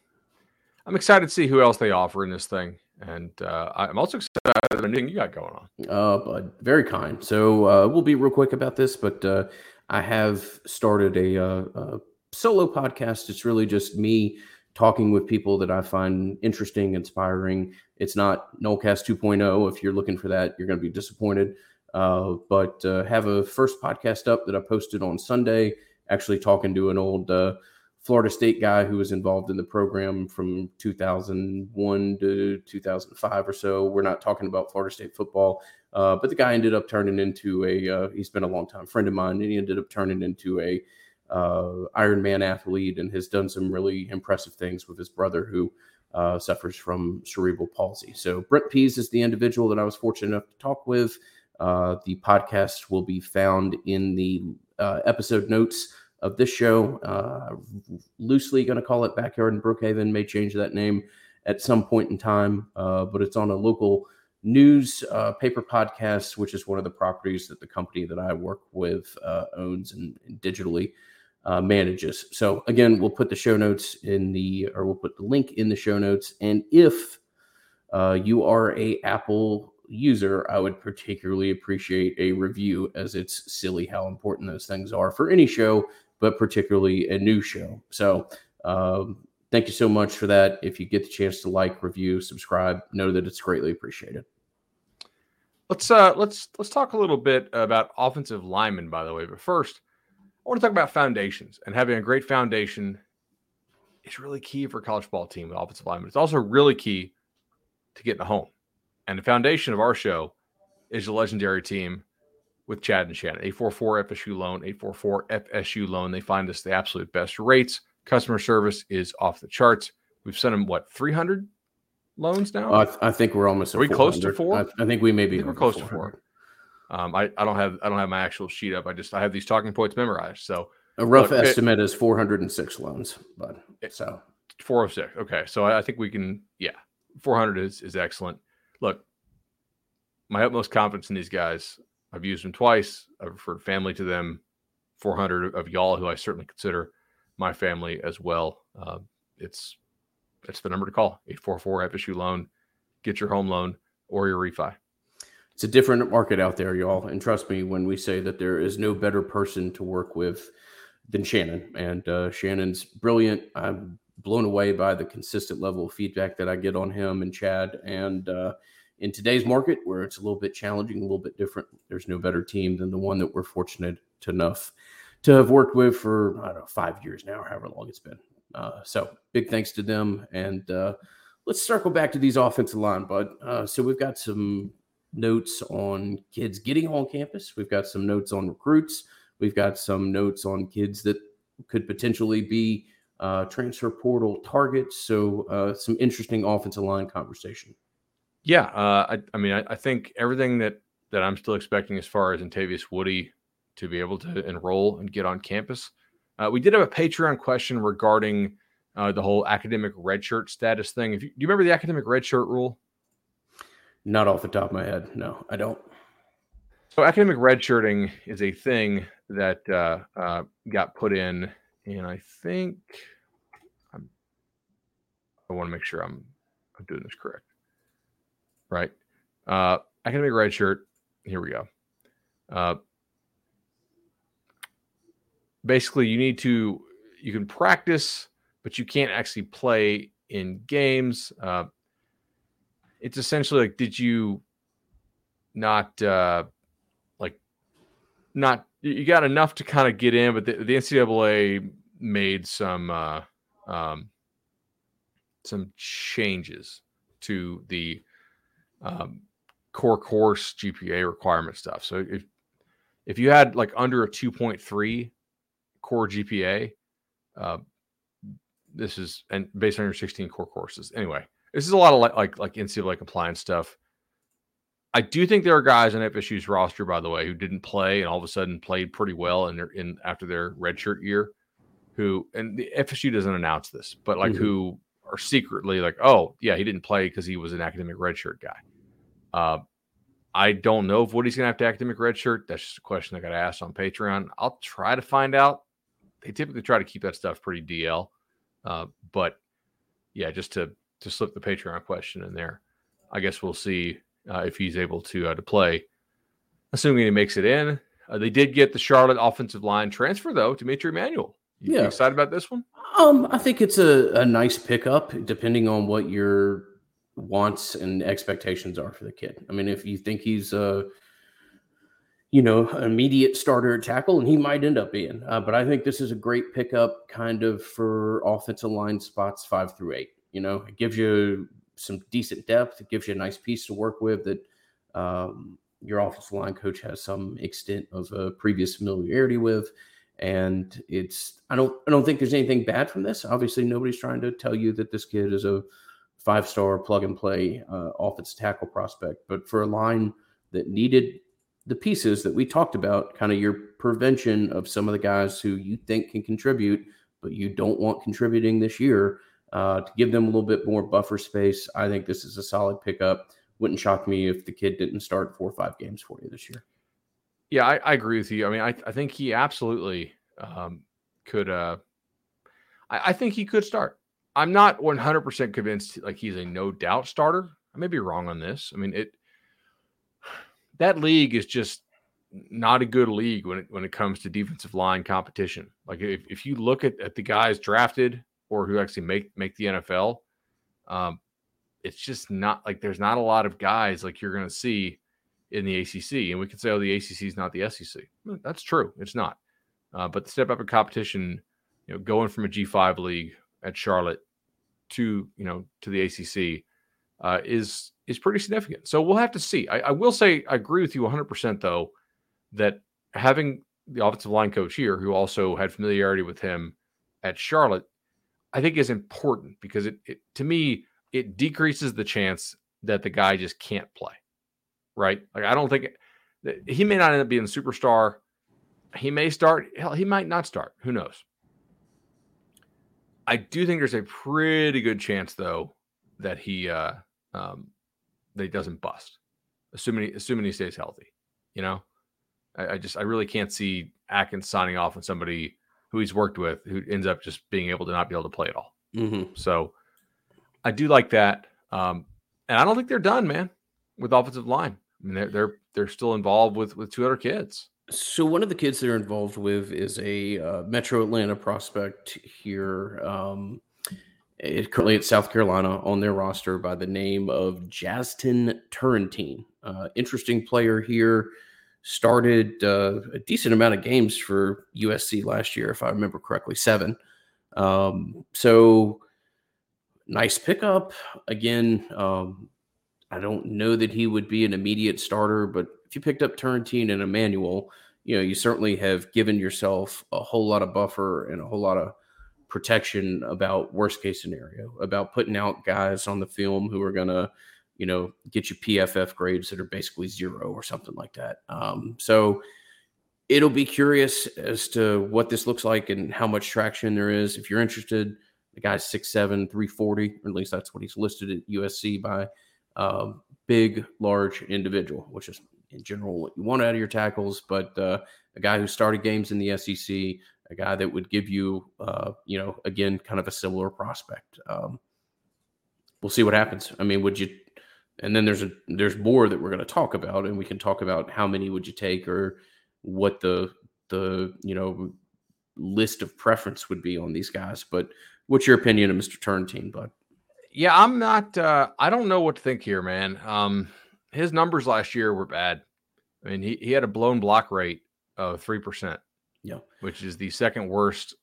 [0.87, 2.77] I'm excited to see who else they offer in this thing.
[3.01, 5.89] And uh, I'm also excited about anything you got going on.
[5.89, 7.23] Uh, very kind.
[7.23, 9.45] So uh, we'll be real quick about this, but uh,
[9.89, 11.99] I have started a, uh, a,
[12.33, 13.31] solo podcast.
[13.31, 14.39] It's really just me
[14.75, 17.73] talking with people that I find interesting, inspiring.
[17.97, 19.73] It's not Nolecast 2.0.
[19.75, 21.55] If you're looking for that, you're going to be disappointed.
[21.95, 25.75] Uh, but uh, have a first podcast up that I posted on Sunday,
[26.11, 27.55] actually talking to an old uh,
[28.09, 33.85] Florida State guy who was involved in the program from 2001 to 2005 or so.
[33.85, 35.61] We're not talking about Florida State football,
[35.93, 37.87] uh, but the guy ended up turning into a.
[37.87, 40.59] Uh, he's been a long time friend of mine, and he ended up turning into
[40.59, 40.81] a
[41.29, 45.71] uh, Ironman athlete, and has done some really impressive things with his brother who
[46.15, 48.15] uh, suffers from cerebral palsy.
[48.15, 51.19] So Brent Pease is the individual that I was fortunate enough to talk with.
[51.61, 54.45] Uh, the podcast will be found in the
[54.79, 56.99] uh, episode notes of this show.
[56.99, 57.57] Uh,
[58.19, 60.11] loosely going to call it Backyard in Brookhaven.
[60.11, 61.03] May change that name
[61.47, 64.07] at some point in time, uh, but it's on a local
[64.43, 68.33] news uh, paper podcast, which is one of the properties that the company that I
[68.33, 70.93] work with uh, owns and, and digitally
[71.45, 72.27] uh, manages.
[72.33, 75.69] So again, we'll put the show notes in the, or we'll put the link in
[75.69, 76.35] the show notes.
[76.41, 77.19] And if
[77.93, 83.87] uh, you are a Apple user, I would particularly appreciate a review as it's silly
[83.87, 85.87] how important those things are for any show
[86.21, 87.81] but particularly a new show.
[87.91, 88.29] So,
[88.65, 89.19] um,
[89.51, 90.59] thank you so much for that.
[90.63, 94.25] If you get the chance to like, review, subscribe, know that it's greatly appreciated.
[95.69, 99.27] Let's uh let's let's talk a little bit about offensive linemen, by the way.
[99.27, 99.83] But first,
[100.19, 102.99] I want to talk about foundations and having a great foundation
[104.03, 106.09] is really key for a college football team with offensive linemen.
[106.09, 107.13] It's also really key
[107.97, 108.47] to getting a home.
[109.07, 110.33] And the foundation of our show
[110.91, 112.03] is a legendary team
[112.69, 113.41] with Chad and Shannon.
[113.41, 116.13] 844 FSU loan, 844 FSU loan.
[116.13, 117.81] They find us the absolute best rates.
[118.05, 119.93] Customer service is off the charts.
[120.25, 121.49] We've sent them what 300
[122.19, 122.73] loans now.
[122.73, 123.75] Uh, I, think we're almost.
[123.75, 124.59] Are we close to four?
[124.59, 125.43] I, I, think we may be.
[125.43, 126.21] we're close to four.
[126.91, 128.87] Um, I, I don't have I don't have my actual sheet up.
[128.87, 130.45] I just I have these talking points memorized.
[130.45, 133.57] So a rough look, estimate it, is 406 loans, but
[133.91, 134.21] so
[134.63, 135.17] 406.
[135.19, 136.43] Okay, so I, I think we can.
[136.59, 136.73] Yeah,
[137.21, 138.39] 400 is is excellent.
[138.81, 139.05] Look,
[140.29, 141.79] my utmost confidence in these guys.
[142.13, 143.07] I've used them twice.
[143.21, 144.41] I've referred family to them.
[144.99, 146.91] 400 of y'all who I certainly consider
[147.37, 148.63] my family as well.
[148.79, 148.99] Uh,
[149.39, 149.77] it's
[150.49, 152.49] it's the number to call 844 FSU loan.
[153.03, 153.77] Get your home loan
[154.09, 154.75] or your refi.
[155.55, 157.09] It's a different market out there, y'all.
[157.09, 160.51] And trust me when we say that there is no better person to work with
[161.09, 161.73] than Shannon.
[161.75, 163.43] And uh, Shannon's brilliant.
[163.55, 167.35] I'm blown away by the consistent level of feedback that I get on him and
[167.35, 167.79] Chad.
[167.85, 168.55] And uh,
[169.01, 172.19] in today's market, where it's a little bit challenging, a little bit different, there's no
[172.19, 174.73] better team than the one that we're fortunate enough
[175.23, 177.99] to have worked with for I don't know five years now, or however long it's
[177.99, 178.19] been.
[178.55, 180.27] Uh, so big thanks to them.
[180.33, 180.95] And uh,
[181.47, 183.29] let's circle back to these offensive line, bud.
[183.43, 184.73] Uh, so we've got some
[185.13, 187.55] notes on kids getting on campus.
[187.57, 189.05] We've got some notes on recruits.
[189.41, 191.17] We've got some notes on kids that
[191.69, 192.87] could potentially be
[193.21, 195.05] uh, transfer portal targets.
[195.05, 197.75] So uh, some interesting offensive line conversation.
[198.49, 200.81] Yeah, uh, I, I, mean, I, I, think everything that
[201.11, 203.31] that I'm still expecting as far as Antavius Woody
[203.77, 205.91] to be able to enroll and get on campus.
[206.39, 208.57] Uh, we did have a Patreon question regarding
[208.97, 211.13] uh, the whole academic redshirt status thing.
[211.13, 212.79] If you, do you remember the academic redshirt rule?
[214.07, 215.15] Not off the top of my head.
[215.15, 215.79] No, I don't.
[216.89, 221.51] So academic redshirting is a thing that uh, uh, got put in,
[221.85, 222.79] and I think
[223.93, 224.09] I'm,
[225.51, 226.25] I want to make sure I'm,
[226.79, 227.48] I'm doing this correct.
[228.71, 228.91] Right.
[229.47, 230.79] Uh, academic redshirt.
[231.25, 231.69] Here we go.
[232.51, 232.77] Uh,
[235.65, 236.81] basically, you need to
[237.23, 238.29] you can practice,
[238.63, 241.33] but you can't actually play in games.
[241.43, 241.65] Uh,
[243.01, 244.43] it's essentially like, did you
[245.55, 246.45] not uh,
[247.19, 247.39] like
[248.35, 252.91] not you got enough to kind of get in, but the, the NCAA made some
[252.91, 253.21] uh,
[253.67, 254.11] um,
[255.45, 256.83] some changes
[257.21, 258.03] to the
[258.83, 259.21] um,
[259.73, 261.85] core course GPA requirement stuff.
[261.85, 262.25] So if
[263.07, 265.11] if you had like under a 2.3
[265.81, 266.73] core GPA,
[267.37, 267.59] uh,
[268.75, 270.93] this is and based on your 16 core courses.
[270.95, 273.77] Anyway, this is a lot of like like, like NCAA compliance stuff.
[274.95, 278.01] I do think there are guys on FSU's roster, by the way, who didn't play
[278.01, 281.31] and all of a sudden played pretty well in their in after their redshirt year,
[281.95, 284.43] who and the FSU doesn't announce this, but like mm-hmm.
[284.43, 288.41] who are secretly like, oh yeah, he didn't play because he was an academic redshirt
[288.41, 288.57] guy.
[289.33, 289.59] Uh,
[290.35, 292.47] I don't know if Woody's gonna have to academic redshirt.
[292.47, 294.29] That's just a question I got asked on Patreon.
[294.39, 295.63] I'll try to find out.
[296.23, 298.09] They typically try to keep that stuff pretty DL,
[298.65, 299.39] uh, but
[300.15, 302.61] yeah, just to to slip the Patreon question in there.
[303.11, 305.85] I guess we'll see uh, if he's able to uh, to play,
[306.73, 307.81] assuming he makes it in.
[308.09, 311.37] Uh, they did get the Charlotte offensive line transfer though, D'Mitri Emmanuel.
[311.61, 312.65] You yeah, excited about this one?
[312.97, 316.65] Um, I think it's a, a nice pickup, depending on what your
[317.17, 319.45] wants and expectations are for the kid.
[319.51, 320.87] I mean, if you think he's a
[322.31, 325.23] you know, an immediate starter at tackle, and he might end up being.
[325.27, 329.47] Uh, but I think this is a great pickup, kind of for offensive line spots
[329.47, 330.11] five through eight.
[330.33, 332.81] You know, it gives you some decent depth.
[332.81, 334.45] It gives you a nice piece to work with that
[334.95, 339.71] um, your offensive line coach has some extent of a previous familiarity with.
[340.21, 343.25] And it's I don't I don't think there's anything bad from this.
[343.25, 345.63] Obviously, nobody's trying to tell you that this kid is a
[346.19, 349.23] five star plug and play uh, offensive tackle prospect.
[349.29, 350.13] But for a line
[350.53, 351.21] that needed
[351.67, 355.41] the pieces that we talked about, kind of your prevention of some of the guys
[355.41, 356.85] who you think can contribute,
[357.23, 359.21] but you don't want contributing this year,
[359.53, 361.69] uh, to give them a little bit more buffer space.
[361.75, 363.29] I think this is a solid pickup.
[363.59, 366.49] Wouldn't shock me if the kid didn't start four or five games for you this
[366.49, 366.65] year.
[367.51, 368.47] Yeah, I, I agree with you.
[368.47, 370.81] I mean, I, I think he absolutely um,
[371.27, 371.49] could.
[371.49, 371.79] Uh,
[372.91, 373.99] I, I think he could start.
[374.37, 377.51] I'm not 100% convinced like he's a no doubt starter.
[377.75, 378.73] I may be wrong on this.
[378.75, 379.13] I mean, it
[380.79, 381.83] that league is just
[382.51, 385.71] not a good league when it when it comes to defensive line competition.
[385.87, 389.57] Like if, if you look at, at the guys drafted or who actually make make
[389.57, 390.19] the NFL,
[390.87, 391.21] um,
[391.83, 394.99] it's just not like there's not a lot of guys like you're going to see
[395.51, 396.31] in the ACC.
[396.31, 398.03] And we could say, oh, the ACC is not the SEC.
[398.43, 398.93] That's true.
[398.99, 399.39] It's not.
[399.95, 401.41] Uh, but the step up in competition,
[401.87, 403.33] you know, going from a G5 league
[403.63, 404.21] at Charlotte
[404.91, 406.65] to you know to the ACC
[407.21, 408.89] uh, is is pretty significant.
[408.89, 409.69] So we'll have to see.
[409.69, 411.91] I, I will say I agree with you 100 percent though
[412.53, 412.81] that
[413.15, 416.75] having the offensive line coach here, who also had familiarity with him
[417.23, 417.85] at Charlotte,
[418.53, 423.11] I think is important because it, it to me it decreases the chance that the
[423.11, 424.13] guy just can't play.
[424.99, 425.23] Right?
[425.35, 425.91] Like I don't think
[426.67, 428.17] he may not end up being a superstar.
[428.97, 429.69] He may start.
[429.77, 430.75] Hell, he might not start.
[430.81, 431.25] Who knows?
[433.27, 435.77] I do think there's a pretty good chance though
[436.19, 436.95] that he uh
[437.33, 437.69] um
[438.35, 439.19] that he doesn't bust,
[439.73, 441.13] assuming assuming he stays healthy.
[441.55, 441.83] You know,
[442.57, 445.59] I, I just I really can't see Atkins signing off on somebody
[445.91, 448.37] who he's worked with who ends up just being able to not be able to
[448.37, 448.75] play at all.
[448.97, 449.35] Mm-hmm.
[449.35, 449.75] So
[450.65, 451.47] I do like that.
[451.71, 452.07] Um,
[452.49, 453.51] and I don't think they're done, man,
[453.99, 454.77] with offensive line.
[455.03, 457.69] I mean, they're they're they're still involved with with two other kids.
[457.91, 463.01] So one of the kids they're involved with is a uh, Metro Atlanta prospect here.
[463.03, 463.61] Um,
[464.39, 469.45] it, currently at South Carolina on their roster by the name of Jazston Turnetine.
[469.63, 471.31] Uh, interesting player here.
[471.83, 476.55] Started uh, a decent amount of games for USC last year, if I remember correctly,
[476.55, 476.97] seven.
[477.57, 479.01] Um, so
[480.07, 480.93] nice pickup.
[481.29, 482.49] Again, um,
[483.11, 486.37] I don't know that he would be an immediate starter, but if you picked up
[486.37, 487.71] Turnetine and Emmanuel,
[488.05, 491.61] you know, you certainly have given yourself a whole lot of buffer and a whole
[491.61, 491.93] lot of
[492.49, 497.09] protection about worst case scenario, about putting out guys on the film who are going
[497.09, 497.31] to,
[497.77, 501.39] you know, get you PFF grades that are basically zero or something like that.
[501.49, 502.43] Um, so
[503.29, 507.37] it'll be curious as to what this looks like and how much traction there is.
[507.37, 508.17] If you're interested,
[508.55, 512.27] the guy's 6'7, 340, or at least that's what he's listed at USC by.
[512.79, 517.43] Um, big, large individual, which is in general what you want out of your tackles,
[517.49, 517.99] but uh,
[518.37, 519.97] a guy who started games in the SEC,
[520.51, 524.39] a guy that would give you, uh, you know, again, kind of a similar prospect.
[524.49, 524.79] Um,
[526.03, 526.73] we'll see what happens.
[526.79, 527.29] I mean, would you?
[528.01, 530.59] And then there's a there's more that we're going to talk about, and we can
[530.59, 532.39] talk about how many would you take or
[532.83, 533.51] what the
[533.89, 534.93] the you know
[535.57, 537.65] list of preference would be on these guys.
[537.69, 537.89] But
[538.29, 539.19] what's your opinion of Mr.
[539.19, 539.91] Turnetine, bud?
[540.51, 541.37] Yeah, I'm not.
[541.37, 543.21] Uh, I don't know what to think here, man.
[543.25, 543.69] Um,
[544.13, 545.63] his numbers last year were bad.
[546.25, 547.83] I mean, he, he had a blown block rate
[548.17, 549.01] of three percent.
[549.43, 551.15] Yeah, which is the second worst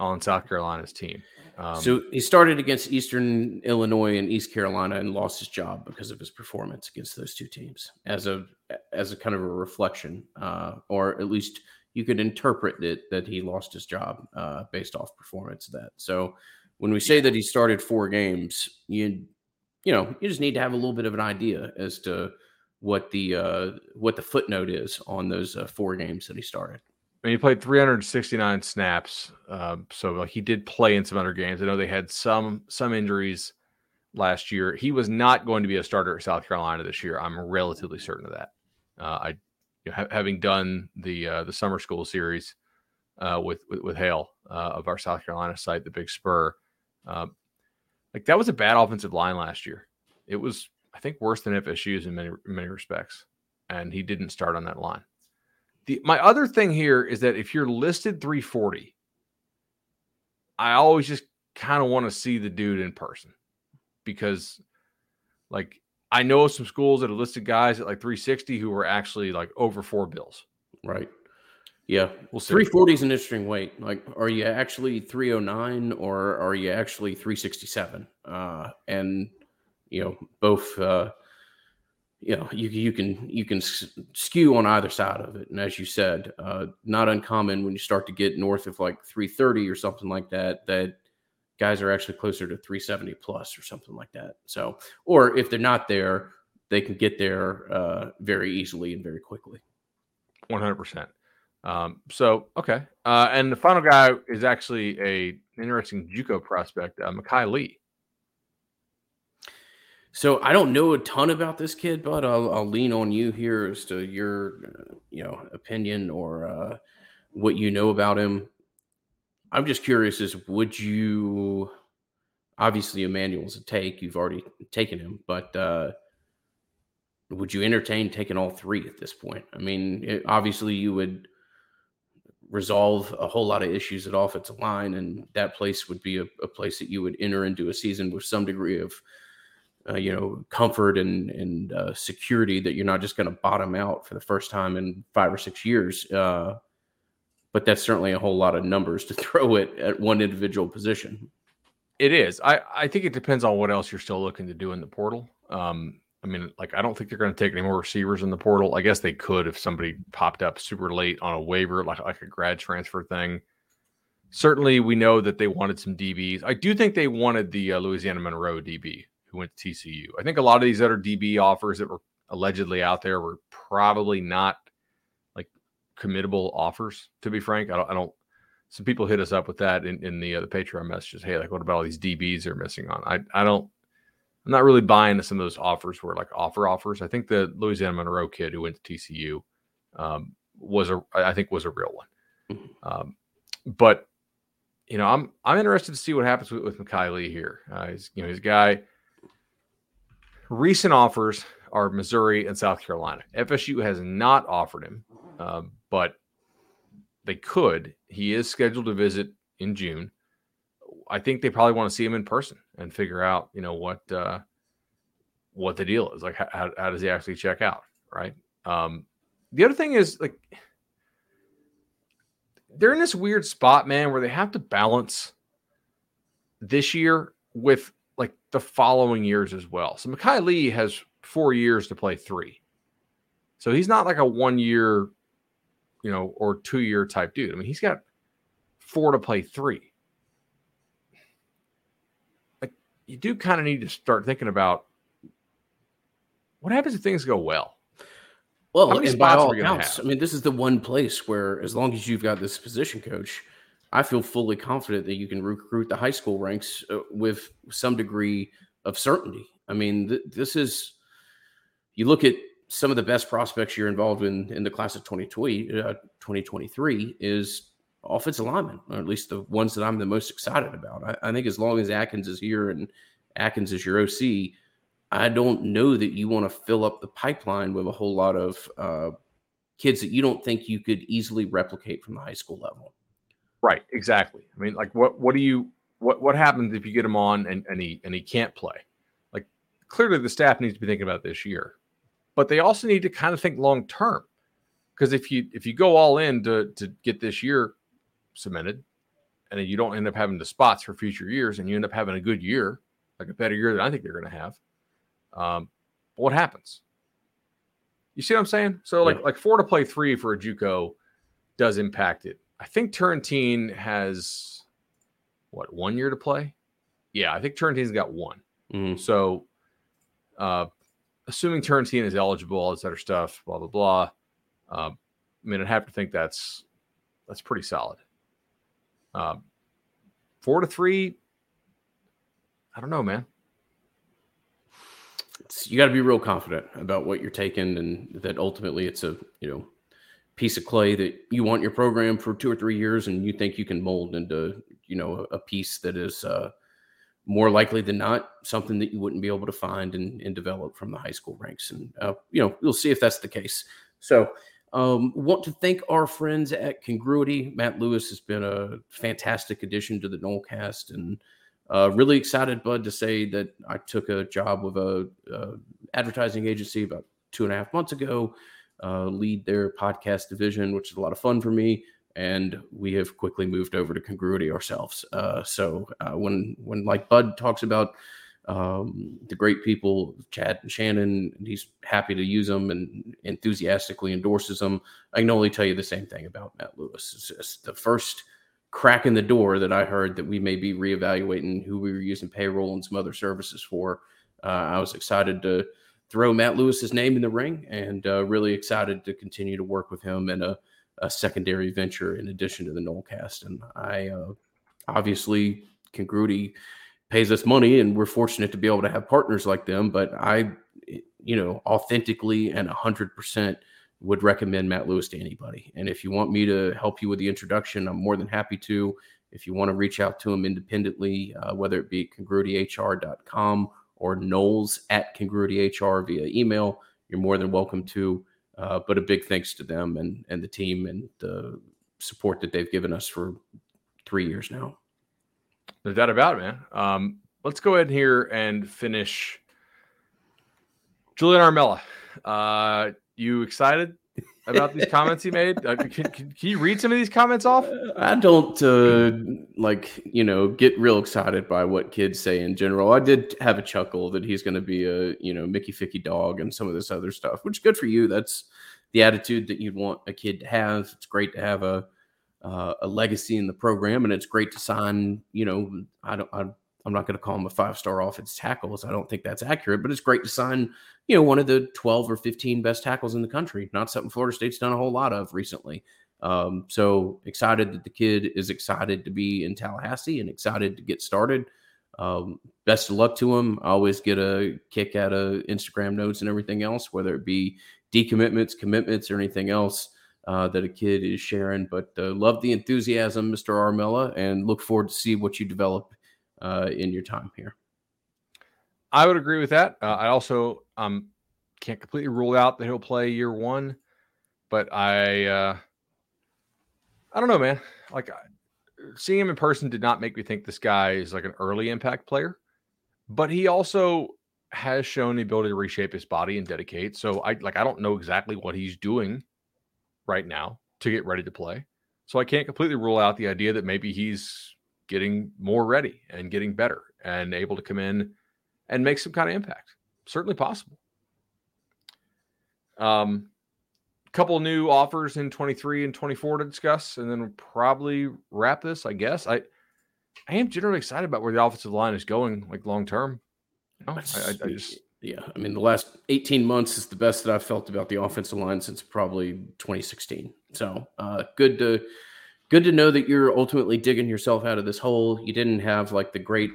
[0.00, 1.22] on South Carolina's team.
[1.58, 6.10] Um, so he started against Eastern Illinois and East Carolina and lost his job because
[6.10, 7.92] of his performance against those two teams.
[8.04, 8.44] As a
[8.92, 11.60] as a kind of a reflection, uh, or at least
[11.94, 15.90] you could interpret it that he lost his job uh, based off performance of that.
[15.96, 16.34] So
[16.78, 19.24] when we say that he started four games, you
[19.84, 22.30] you know you just need to have a little bit of an idea as to
[22.80, 26.80] what the uh, what the footnote is on those uh, four games that he started.
[27.24, 31.32] I mean, he played 369 snaps, uh, so like he did play in some other
[31.32, 31.60] games.
[31.62, 33.52] I know they had some some injuries
[34.14, 34.74] last year.
[34.74, 37.18] He was not going to be a starter at South Carolina this year.
[37.18, 38.50] I'm relatively certain of that.
[38.98, 39.28] Uh, I,
[39.84, 42.54] you know, ha- having done the uh, the summer school series
[43.18, 46.54] uh, with, with, with Hale uh, of our South Carolina site, the Big Spur,
[47.06, 47.34] um,
[48.14, 49.86] like that was a bad offensive line last year.
[50.26, 53.24] It was, I think, worse than FSU's in many many respects,
[53.68, 55.02] and he didn't start on that line.
[55.86, 58.94] The my other thing here is that if you're listed 340,
[60.58, 63.32] I always just kind of want to see the dude in person
[64.04, 64.60] because,
[65.50, 69.32] like, I know some schools that have listed guys at like 360 who were actually
[69.32, 70.44] like over four bills.
[70.84, 71.08] Right.
[71.86, 72.08] Yeah.
[72.32, 73.80] Well, 340 is an interesting weight.
[73.80, 78.06] Like, are you actually 309 or are you actually 367?
[78.24, 79.30] Uh, and,
[79.88, 81.12] you know, both, uh,
[82.20, 85.78] you know, you, you can you can skew on either side of it, and as
[85.78, 89.74] you said, uh, not uncommon when you start to get north of like 330 or
[89.74, 90.66] something like that.
[90.66, 90.96] That
[91.60, 94.36] guys are actually closer to 370 plus or something like that.
[94.46, 96.32] So, or if they're not there,
[96.68, 99.60] they can get there uh, very easily and very quickly.
[100.50, 101.06] 100%.
[101.66, 107.10] Um, so okay, uh, and the final guy is actually a interesting JUCO prospect, uh,
[107.10, 107.80] Mekhi Lee.
[110.12, 113.32] So I don't know a ton about this kid, but I'll, I'll lean on you
[113.32, 116.76] here as to your, uh, you know, opinion or uh,
[117.32, 118.48] what you know about him.
[119.50, 121.68] I'm just curious: is would you?
[122.58, 124.00] Obviously, Emmanuel's a take.
[124.02, 125.90] You've already taken him, but uh,
[127.30, 129.44] would you entertain taking all three at this point?
[129.52, 131.26] I mean, it, obviously, you would
[132.50, 136.24] resolve a whole lot of issues at offensive line, and that place would be a,
[136.42, 138.92] a place that you would enter into a season with some degree of,
[139.88, 143.74] uh, you know, comfort and and uh, security that you're not just going to bottom
[143.74, 146.10] out for the first time in five or six years.
[146.10, 146.54] Uh,
[147.52, 151.30] but that's certainly a whole lot of numbers to throw it at one individual position.
[151.98, 152.40] It is.
[152.44, 154.86] I, I think it depends on what else you're still looking to do in the
[154.86, 155.28] portal.
[155.48, 158.30] Um, I mean, like, I don't think they're going to take any more receivers in
[158.30, 158.74] the portal.
[158.74, 162.20] I guess they could if somebody popped up super late on a waiver, like like
[162.22, 163.40] a grad transfer thing.
[164.30, 166.42] Certainly, we know that they wanted some DBs.
[166.44, 170.06] I do think they wanted the uh, Louisiana Monroe DB who went to TCU.
[170.18, 173.38] I think a lot of these other DB offers that were allegedly out there were
[173.50, 174.56] probably not
[175.36, 175.48] like
[175.98, 177.08] committable offers.
[177.22, 178.12] To be frank, I don't, I don't
[178.68, 181.22] some people hit us up with that in, in the uh, the Patreon messages.
[181.22, 183.02] Hey, like, what about all these DBs they're missing on?
[183.06, 183.70] I I don't.
[184.46, 187.02] I'm not really buying some of those offers where like offer offers.
[187.02, 189.42] I think the Louisiana Monroe kid who went to TCU
[189.96, 192.06] um, was a I think was a real one.
[192.52, 192.88] Mm-hmm.
[192.88, 193.16] Um,
[193.66, 194.06] but
[194.86, 197.60] you know, I'm I'm interested to see what happens with, with Makai Lee here.
[197.72, 198.82] Uh, he's you know he's a guy.
[200.48, 203.22] Recent offers are Missouri and South Carolina.
[203.36, 205.04] FSU has not offered him,
[205.40, 206.14] uh, but
[207.24, 207.94] they could.
[208.06, 210.12] He is scheduled to visit in June.
[211.10, 213.74] I think they probably want to see him in person and figure out, you know,
[213.74, 214.40] what uh,
[215.52, 216.22] what the deal is.
[216.22, 217.82] Like, how, how does he actually check out?
[218.12, 218.34] Right.
[218.64, 219.04] Um,
[219.52, 220.34] the other thing is like
[222.78, 225.32] they're in this weird spot, man, where they have to balance
[226.60, 229.96] this year with like the following years as well.
[229.96, 232.60] So Makai Lee has four years to play three.
[233.58, 235.08] So he's not like a one year,
[236.02, 237.52] you know, or two year type dude.
[237.52, 238.00] I mean, he's got
[238.78, 239.92] four to play three.
[242.60, 242.72] Like
[243.06, 244.86] you do kind of need to start thinking about
[246.60, 247.74] what happens if things go well.
[248.72, 251.94] Well, and by all accounts, I mean, this is the one place where, as long
[251.94, 253.42] as you've got this position coach,
[253.90, 257.96] I feel fully confident that you can recruit the high school ranks uh, with some
[257.96, 258.52] degree
[258.84, 259.46] of certainty.
[259.68, 260.92] I mean, th- this is
[261.94, 262.34] you look at
[262.68, 267.16] some of the best prospects you're involved in in the class of 2020, uh, 2023
[267.18, 267.70] is
[268.08, 271.18] offensive linemen, or at least the ones that I'm the most excited about.
[271.22, 272.90] I, I think as long as Atkins is here and
[273.36, 274.52] Atkins is your OC,
[275.12, 278.36] I don't know that you want to fill up the pipeline with a whole lot
[278.36, 279.10] of uh,
[279.78, 282.92] kids that you don't think you could easily replicate from the high school level.
[283.62, 284.46] Right, exactly.
[284.56, 287.46] I mean, like, what what do you what what happens if you get him on
[287.46, 288.76] and, and he and he can't play?
[289.32, 289.46] Like,
[289.88, 291.74] clearly the staff needs to be thinking about this year,
[292.34, 294.24] but they also need to kind of think long term
[294.96, 297.74] because if you if you go all in to to get this year
[298.36, 298.82] cemented,
[299.50, 301.84] and then you don't end up having the spots for future years, and you end
[301.84, 302.80] up having a good year,
[303.18, 304.56] like a better year than I think they're going to have
[305.36, 305.68] um,
[306.16, 306.80] what happens?
[308.14, 308.80] You see what I'm saying?
[308.84, 309.24] So like yeah.
[309.24, 310.94] like four to play three for a JUCO
[311.58, 312.40] does impact it.
[312.58, 314.62] I think Turnetine has
[315.50, 316.54] what one year to play.
[317.12, 318.40] Yeah, I think Turnetine's got one.
[318.72, 318.96] Mm-hmm.
[318.98, 319.46] So,
[320.38, 320.66] uh,
[321.28, 324.10] assuming Turnetine is eligible, all this other stuff, blah blah blah.
[324.70, 324.94] Uh, I
[325.44, 326.64] mean, I'd have to think that's
[327.28, 327.98] that's pretty solid.
[329.16, 329.36] Uh,
[330.42, 331.16] four to three.
[332.76, 333.24] I don't know, man
[335.40, 339.04] It's, you got to be real confident about what you're taking, and that ultimately it's
[339.04, 339.66] a you know
[340.36, 343.32] piece of clay that you want your program for two or three years, and you
[343.32, 346.50] think you can mold into you know a piece that is uh,
[347.24, 350.76] more likely than not something that you wouldn't be able to find and, and develop
[350.76, 351.70] from the high school ranks.
[351.70, 353.64] And uh, you know we'll see if that's the case.
[354.00, 354.30] So.
[354.76, 357.50] Um, want to thank our friends at Congruity.
[357.56, 361.18] Matt Lewis has been a fantastic addition to the Nolecast, and
[361.70, 365.52] uh, really excited, Bud, to say that I took a job with a, a
[365.94, 368.34] advertising agency about two and a half months ago,
[368.84, 371.82] uh, lead their podcast division, which is a lot of fun for me.
[372.14, 375.06] And we have quickly moved over to Congruity ourselves.
[375.10, 377.94] Uh, so uh, when when like Bud talks about
[378.46, 384.60] um, the great people, Chad and Shannon, he's happy to use them and enthusiastically endorses
[384.60, 384.80] them.
[385.12, 387.32] I can only tell you the same thing about Matt Lewis.
[387.38, 388.24] It's the first–
[388.76, 392.00] crack in the door that I heard that we may be reevaluating who we were
[392.00, 394.00] using payroll and some other services for.
[394.44, 395.64] Uh, I was excited to
[396.10, 399.90] throw Matt Lewis's name in the ring and uh, really excited to continue to work
[399.90, 400.58] with him in a,
[400.98, 403.46] a secondary venture in addition to the Nolecast.
[403.46, 404.32] And I uh,
[404.88, 406.52] obviously, Congruity
[407.10, 409.90] pays us money and we're fortunate to be able to have partners like them.
[409.90, 410.50] But I,
[411.22, 413.56] you know, authentically and 100%
[414.00, 415.72] would recommend Matt Lewis to anybody.
[415.74, 418.56] And if you want me to help you with the introduction, I'm more than happy
[418.58, 418.94] to.
[419.32, 424.16] If you want to reach out to him independently, uh, whether it be congruityhr.com or
[424.16, 428.24] Knowles at congruityhr via email, you're more than welcome to.
[428.58, 431.60] Uh, but a big thanks to them and, and the team and the
[431.98, 433.34] support that they've given us for
[434.06, 434.76] three years now.
[435.86, 436.58] No doubt about it, man.
[436.72, 439.38] Um, let's go ahead here and finish.
[441.14, 441.80] Julian Armella.
[442.24, 443.96] Uh, you excited
[444.48, 445.64] about these comments he made?
[445.64, 447.68] Uh, can, can, can, you read some of these comments off?
[447.96, 449.12] I don't uh,
[449.56, 452.92] like, you know, get real excited by what kids say in general.
[452.92, 456.02] I did have a chuckle that he's going to be a, you know, Mickey Ficky
[456.02, 458.08] dog and some of this other stuff, which is good for you.
[458.08, 458.42] That's
[458.90, 460.90] the attitude that you'd want a kid to have.
[460.96, 461.86] It's great to have a
[462.46, 465.20] uh, a legacy in the program, and it's great to sign.
[465.32, 466.30] You know, I don't.
[466.32, 466.44] I,
[466.86, 468.84] I'm not going to call him a five star offense tackles.
[468.84, 470.70] I don't think that's accurate, but it's great to sign,
[471.08, 473.68] you know, one of the 12 or 15 best tackles in the country.
[473.72, 475.82] Not something Florida State's done a whole lot of recently.
[476.22, 480.82] Um, so excited that the kid is excited to be in Tallahassee and excited to
[480.82, 481.46] get started.
[481.98, 483.58] Um, best of luck to him.
[483.62, 487.58] I always get a kick out of Instagram notes and everything else, whether it be
[487.92, 489.88] decommitments, commitments, or anything else
[490.26, 491.66] uh, that a kid is sharing.
[491.66, 493.54] But uh, love the enthusiasm, Mr.
[493.54, 495.92] Armella, and look forward to see what you develop
[496.42, 497.56] uh, in your time here.
[498.92, 499.76] I would agree with that.
[499.82, 501.08] Uh, I also um,
[501.60, 503.76] can't completely rule out that he'll play year one,
[504.50, 505.56] but I uh,
[507.12, 507.60] I don't know, man.
[507.92, 508.10] Like
[508.96, 511.70] seeing him in person did not make me think this guy is like an early
[511.70, 512.38] impact player,
[513.08, 514.08] but he also
[514.52, 516.96] has shown the ability to reshape his body and dedicate.
[516.96, 519.22] So I like I don't know exactly what he's doing
[520.06, 521.64] right now to get ready to play.
[522.06, 524.54] So I can't completely rule out the idea that maybe he's
[524.88, 528.12] getting more ready and getting better and able to come in
[528.68, 529.74] and make some kind of impact.
[530.06, 530.78] Certainly possible.
[532.78, 533.30] Um,
[534.16, 538.86] couple new offers in 23 and 24 to discuss, and then we'll probably wrap this.
[538.86, 539.42] I guess I
[540.26, 543.20] I am generally excited about where the offensive line is going, like long term.
[543.80, 547.22] You know, I, I, just yeah, I mean the last 18 months is the best
[547.22, 550.32] that I've felt about the offensive line since probably 2016.
[550.52, 551.80] So uh, good to
[552.50, 555.20] good to know that you're ultimately digging yourself out of this hole.
[555.24, 556.50] You didn't have like the great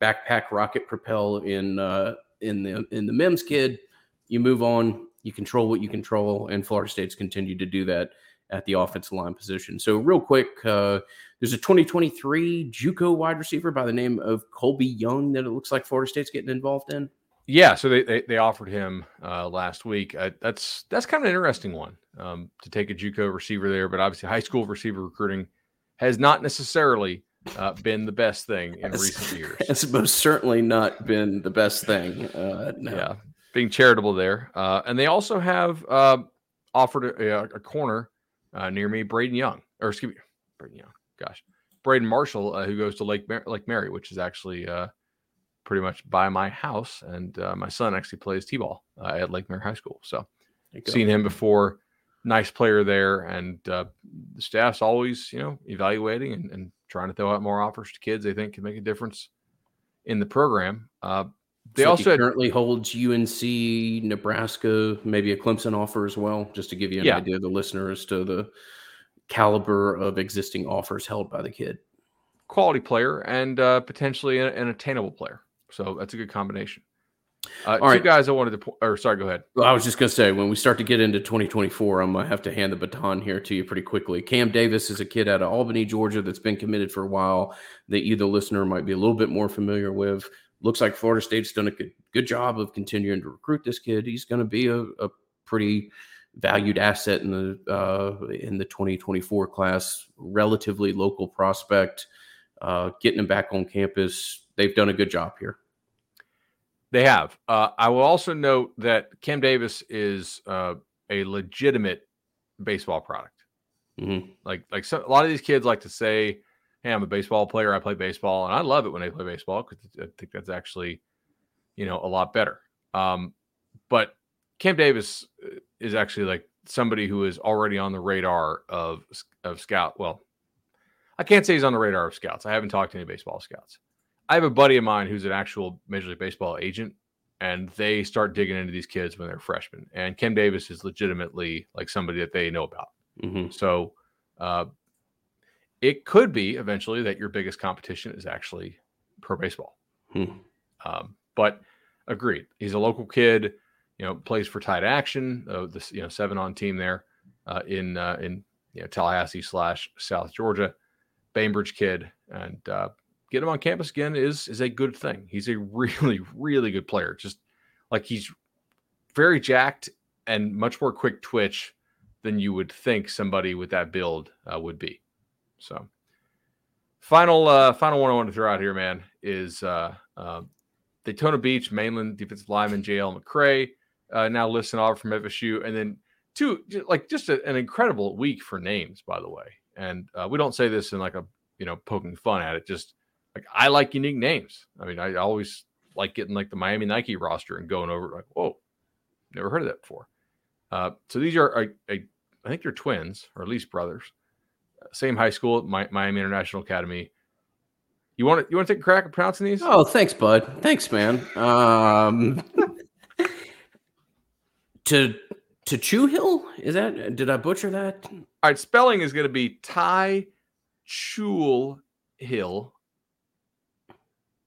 [0.00, 3.80] backpack rocket propel in uh, in the in the Mims kid.
[4.28, 5.08] You move on.
[5.24, 8.10] You control what you control, and Florida State's continued to do that
[8.50, 9.80] at the offensive line position.
[9.80, 11.00] So, real quick, uh,
[11.40, 15.72] there's a 2023 JUCO wide receiver by the name of Colby Young that it looks
[15.72, 17.10] like Florida State's getting involved in.
[17.46, 20.14] Yeah, so they they, they offered him uh, last week.
[20.14, 23.88] Uh, that's that's kind of an interesting one um, to take a JUCO receiver there,
[23.88, 25.46] but obviously high school receiver recruiting
[25.96, 27.22] has not necessarily
[27.56, 29.56] uh, been the best thing in recent years.
[29.60, 32.26] It's most certainly not been the best thing.
[32.26, 32.94] Uh, no.
[32.94, 33.14] Yeah,
[33.54, 36.18] being charitable there, uh, and they also have uh,
[36.74, 38.10] offered a, a corner
[38.54, 40.20] uh, near me, Braden Young, or excuse me,
[40.58, 40.92] Braden Young.
[41.16, 41.44] Gosh,
[41.84, 44.66] Braden Marshall, uh, who goes to Lake Mar- Lake Mary, which is actually
[45.66, 49.74] pretty much by my house, and my son actually plays t-ball at Lake Mary High
[49.74, 50.00] School.
[50.02, 50.26] So,
[50.86, 51.80] seen him before
[52.26, 53.84] nice player there, and uh,
[54.34, 57.98] the staff's always you know evaluating and, and, trying to throw out more offers to
[57.98, 59.30] kids they think can make a difference
[60.04, 60.88] in the program.
[61.02, 61.24] Uh,
[61.74, 66.76] they so also currently holds UNC, Nebraska, maybe a Clemson offer as well, just to
[66.76, 67.16] give you an yeah.
[67.16, 68.48] idea, the listeners to the
[69.26, 71.78] caliber of existing offers held by the kid.
[72.46, 75.40] Quality player and uh, potentially an, an attainable player.
[75.70, 76.82] So that's a good combination.
[77.64, 79.44] Uh, two guys I wanted to, or sorry, go ahead.
[79.54, 82.12] Well, I was just going to say, when we start to get into 2024, I'm
[82.12, 84.22] going to have to hand the baton here to you pretty quickly.
[84.22, 87.56] Cam Davis is a kid out of Albany, Georgia, that's been committed for a while
[87.88, 90.28] that you, the listener, might be a little bit more familiar with.
[90.62, 94.06] Looks like Florida State's done a good, good job of continuing to recruit this kid.
[94.06, 95.08] He's going to be a, a
[95.44, 95.90] pretty
[96.36, 100.06] valued asset in the uh, in the 2024 class.
[100.16, 102.06] Relatively local prospect,
[102.62, 104.46] uh, getting them back on campus.
[104.56, 105.58] They've done a good job here.
[106.92, 107.36] They have.
[107.48, 110.74] Uh, I will also note that Cam Davis is uh,
[111.10, 112.08] a legitimate
[112.62, 113.44] baseball product.
[114.00, 114.30] Mm-hmm.
[114.44, 116.40] Like, like so, a lot of these kids like to say,
[116.82, 117.74] "Hey, I'm a baseball player.
[117.74, 120.48] I play baseball," and I love it when they play baseball because I think that's
[120.48, 121.00] actually,
[121.76, 122.60] you know, a lot better.
[122.94, 123.34] Um,
[123.88, 124.16] but
[124.58, 129.02] Cam Davis uh, is actually like somebody who is already on the radar of
[129.44, 129.98] of scout.
[129.98, 130.22] Well,
[131.18, 132.46] I can't say he's on the radar of scouts.
[132.46, 133.78] I haven't talked to any baseball scouts.
[134.28, 136.94] I have a buddy of mine who's an actual Major League Baseball agent,
[137.40, 139.86] and they start digging into these kids when they're freshmen.
[139.94, 142.88] And Cam Davis is legitimately like somebody that they know about.
[143.22, 143.50] Mm-hmm.
[143.50, 143.92] So
[144.40, 144.66] uh,
[145.80, 148.76] it could be eventually that your biggest competition is actually
[149.20, 149.78] pro baseball.
[150.12, 150.24] Hmm.
[150.84, 151.60] Um, but
[152.08, 153.54] agreed, he's a local kid.
[153.98, 157.04] You know, plays for Tide Action, uh, this you know seven on team there
[157.46, 158.44] uh, in uh, in
[158.74, 160.74] you know, Tallahassee slash South Georgia,
[161.36, 162.88] Bainbridge kid, and uh,
[163.30, 165.26] get him on campus again is is a good thing.
[165.28, 167.14] He's a really really good player.
[167.14, 167.38] Just
[167.90, 168.32] like he's
[169.14, 169.90] very jacked
[170.26, 171.74] and much more quick twitch
[172.22, 175.00] than you would think somebody with that build uh, would be.
[175.58, 175.86] So,
[177.00, 180.40] final uh, final one I want to throw out here, man, is uh, uh,
[181.04, 183.20] Daytona Beach mainland defensive lineman J.L.
[183.20, 183.68] McCray
[184.10, 185.98] uh, now listed off from FSU, and then
[186.34, 189.44] two like just a, an incredible week for names, by the way.
[189.76, 191.24] And uh, we don't say this in like a
[191.58, 192.94] you know poking fun at it, just
[193.34, 194.66] like I like unique names.
[194.80, 195.64] I mean, I always
[195.94, 198.56] like getting like the Miami Nike roster and going over like, whoa,
[199.34, 200.08] never heard of that before.
[200.70, 202.02] Uh, so these are, I, I,
[202.44, 204.04] I, think they're twins or at least brothers.
[204.92, 207.10] Same high school, Miami International Academy.
[208.16, 209.62] You want to you want to take a crack at pronouncing these?
[209.62, 210.62] Oh, thanks, bud.
[210.62, 211.26] Thanks, man.
[211.36, 212.42] Um,
[214.86, 215.14] to
[215.66, 216.44] to Chew Hill?
[216.58, 218.06] Is that did I butcher that?
[218.10, 220.26] All right, spelling is going to be Ty
[220.88, 221.78] Chul
[222.16, 222.72] Hill.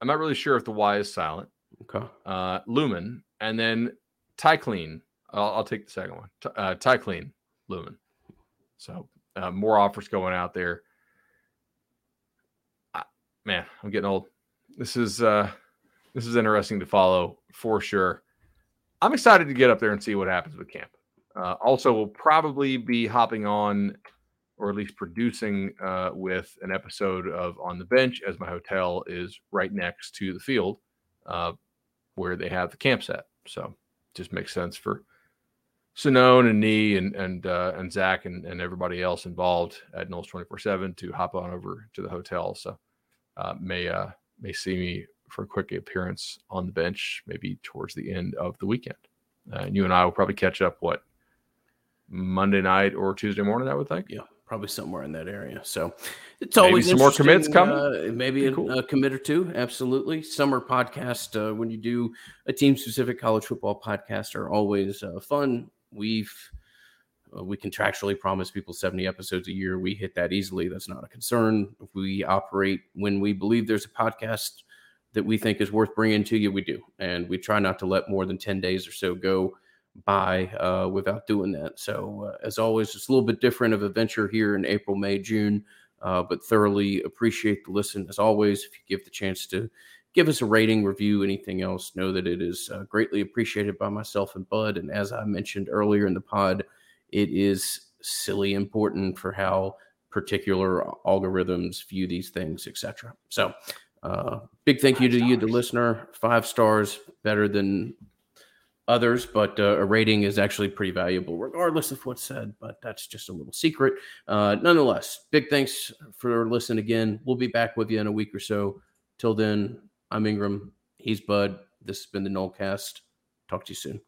[0.02, 1.50] I'm not really sure if the Y is silent.
[1.84, 2.06] Okay.
[2.26, 3.96] Uh, Lumen, and then
[4.38, 5.02] Ty Clean.
[5.32, 6.30] I'll, I'll take the second one.
[6.42, 7.32] T- uh, Ty Clean
[7.68, 7.98] Lumen.
[8.78, 10.84] So uh, more offers going out there.
[12.96, 13.04] Uh,
[13.46, 14.28] man, I'm getting old.
[14.78, 15.52] This is uh,
[16.14, 18.24] this is interesting to follow for sure.
[19.02, 20.92] I'm excited to get up there and see what happens with camp.
[21.36, 23.96] Uh, also, we'll probably be hopping on,
[24.58, 29.04] or at least producing, uh, with an episode of On the Bench, as my hotel
[29.08, 30.80] is right next to the field
[31.26, 31.54] uh,
[32.16, 33.26] where they have the camp set.
[33.48, 33.76] So,
[34.16, 35.04] just makes sense for
[35.96, 40.28] Sonone and Nee and and uh, and Zach and, and everybody else involved at Noles
[40.28, 42.56] twenty four seven to hop on over to the hotel.
[42.56, 42.78] So,
[43.38, 44.08] uh, may uh,
[44.42, 48.58] may see me for a quick appearance on the bench, maybe towards the end of
[48.60, 48.98] the weekend.
[49.54, 51.04] Uh, and you and I will probably catch up what
[52.10, 53.68] Monday night or Tuesday morning.
[53.68, 54.08] I would think.
[54.10, 55.62] Yeah, probably somewhere in that area.
[55.64, 55.94] So
[56.42, 57.76] it's Maybe always some more commits coming?
[57.76, 58.78] Uh, maybe a, cool.
[58.78, 59.52] a commit or two.
[59.56, 60.24] Absolutely.
[60.24, 62.14] Summer podcast uh, when you do
[62.48, 65.70] a team specific college football podcast are always uh, fun.
[65.92, 66.34] We've
[67.38, 69.80] uh, we contractually promise people 70 episodes a year.
[69.80, 70.68] We hit that easily.
[70.68, 71.76] That's not a concern.
[71.94, 74.64] We operate when we believe there's a podcast
[75.14, 76.82] that we think is worth bringing to you, we do.
[77.00, 79.58] And we try not to let more than 10 days or so go
[80.06, 81.80] by uh, without doing that.
[81.80, 84.96] So, uh, as always, it's a little bit different of a venture here in April,
[84.96, 85.64] May, June,
[86.02, 88.06] uh, but thoroughly appreciate the listen.
[88.10, 89.70] As always, if you give the chance to
[90.14, 93.90] give us a rating, review, anything else, know that it is uh, greatly appreciated by
[93.90, 94.78] myself and Bud.
[94.78, 96.64] And as I mentioned earlier in the pod,
[97.10, 99.76] it is silly important for how
[100.10, 103.14] particular algorithms view these things, etc.
[103.30, 103.54] So,
[104.02, 106.08] uh, big thank you to you, the listener.
[106.14, 107.94] Five stars, better than
[108.90, 112.54] others, but uh, a rating is actually pretty valuable, regardless of what's said.
[112.60, 113.94] But that's just a little secret.
[114.28, 117.20] Uh, nonetheless, big thanks for listening again.
[117.24, 118.82] We'll be back with you in a week or so.
[119.18, 119.80] Till then,
[120.12, 120.74] I'm Ingram.
[120.98, 121.60] He's Bud.
[121.82, 123.02] This has been the Nolecast.
[123.48, 124.02] Talk to you soon.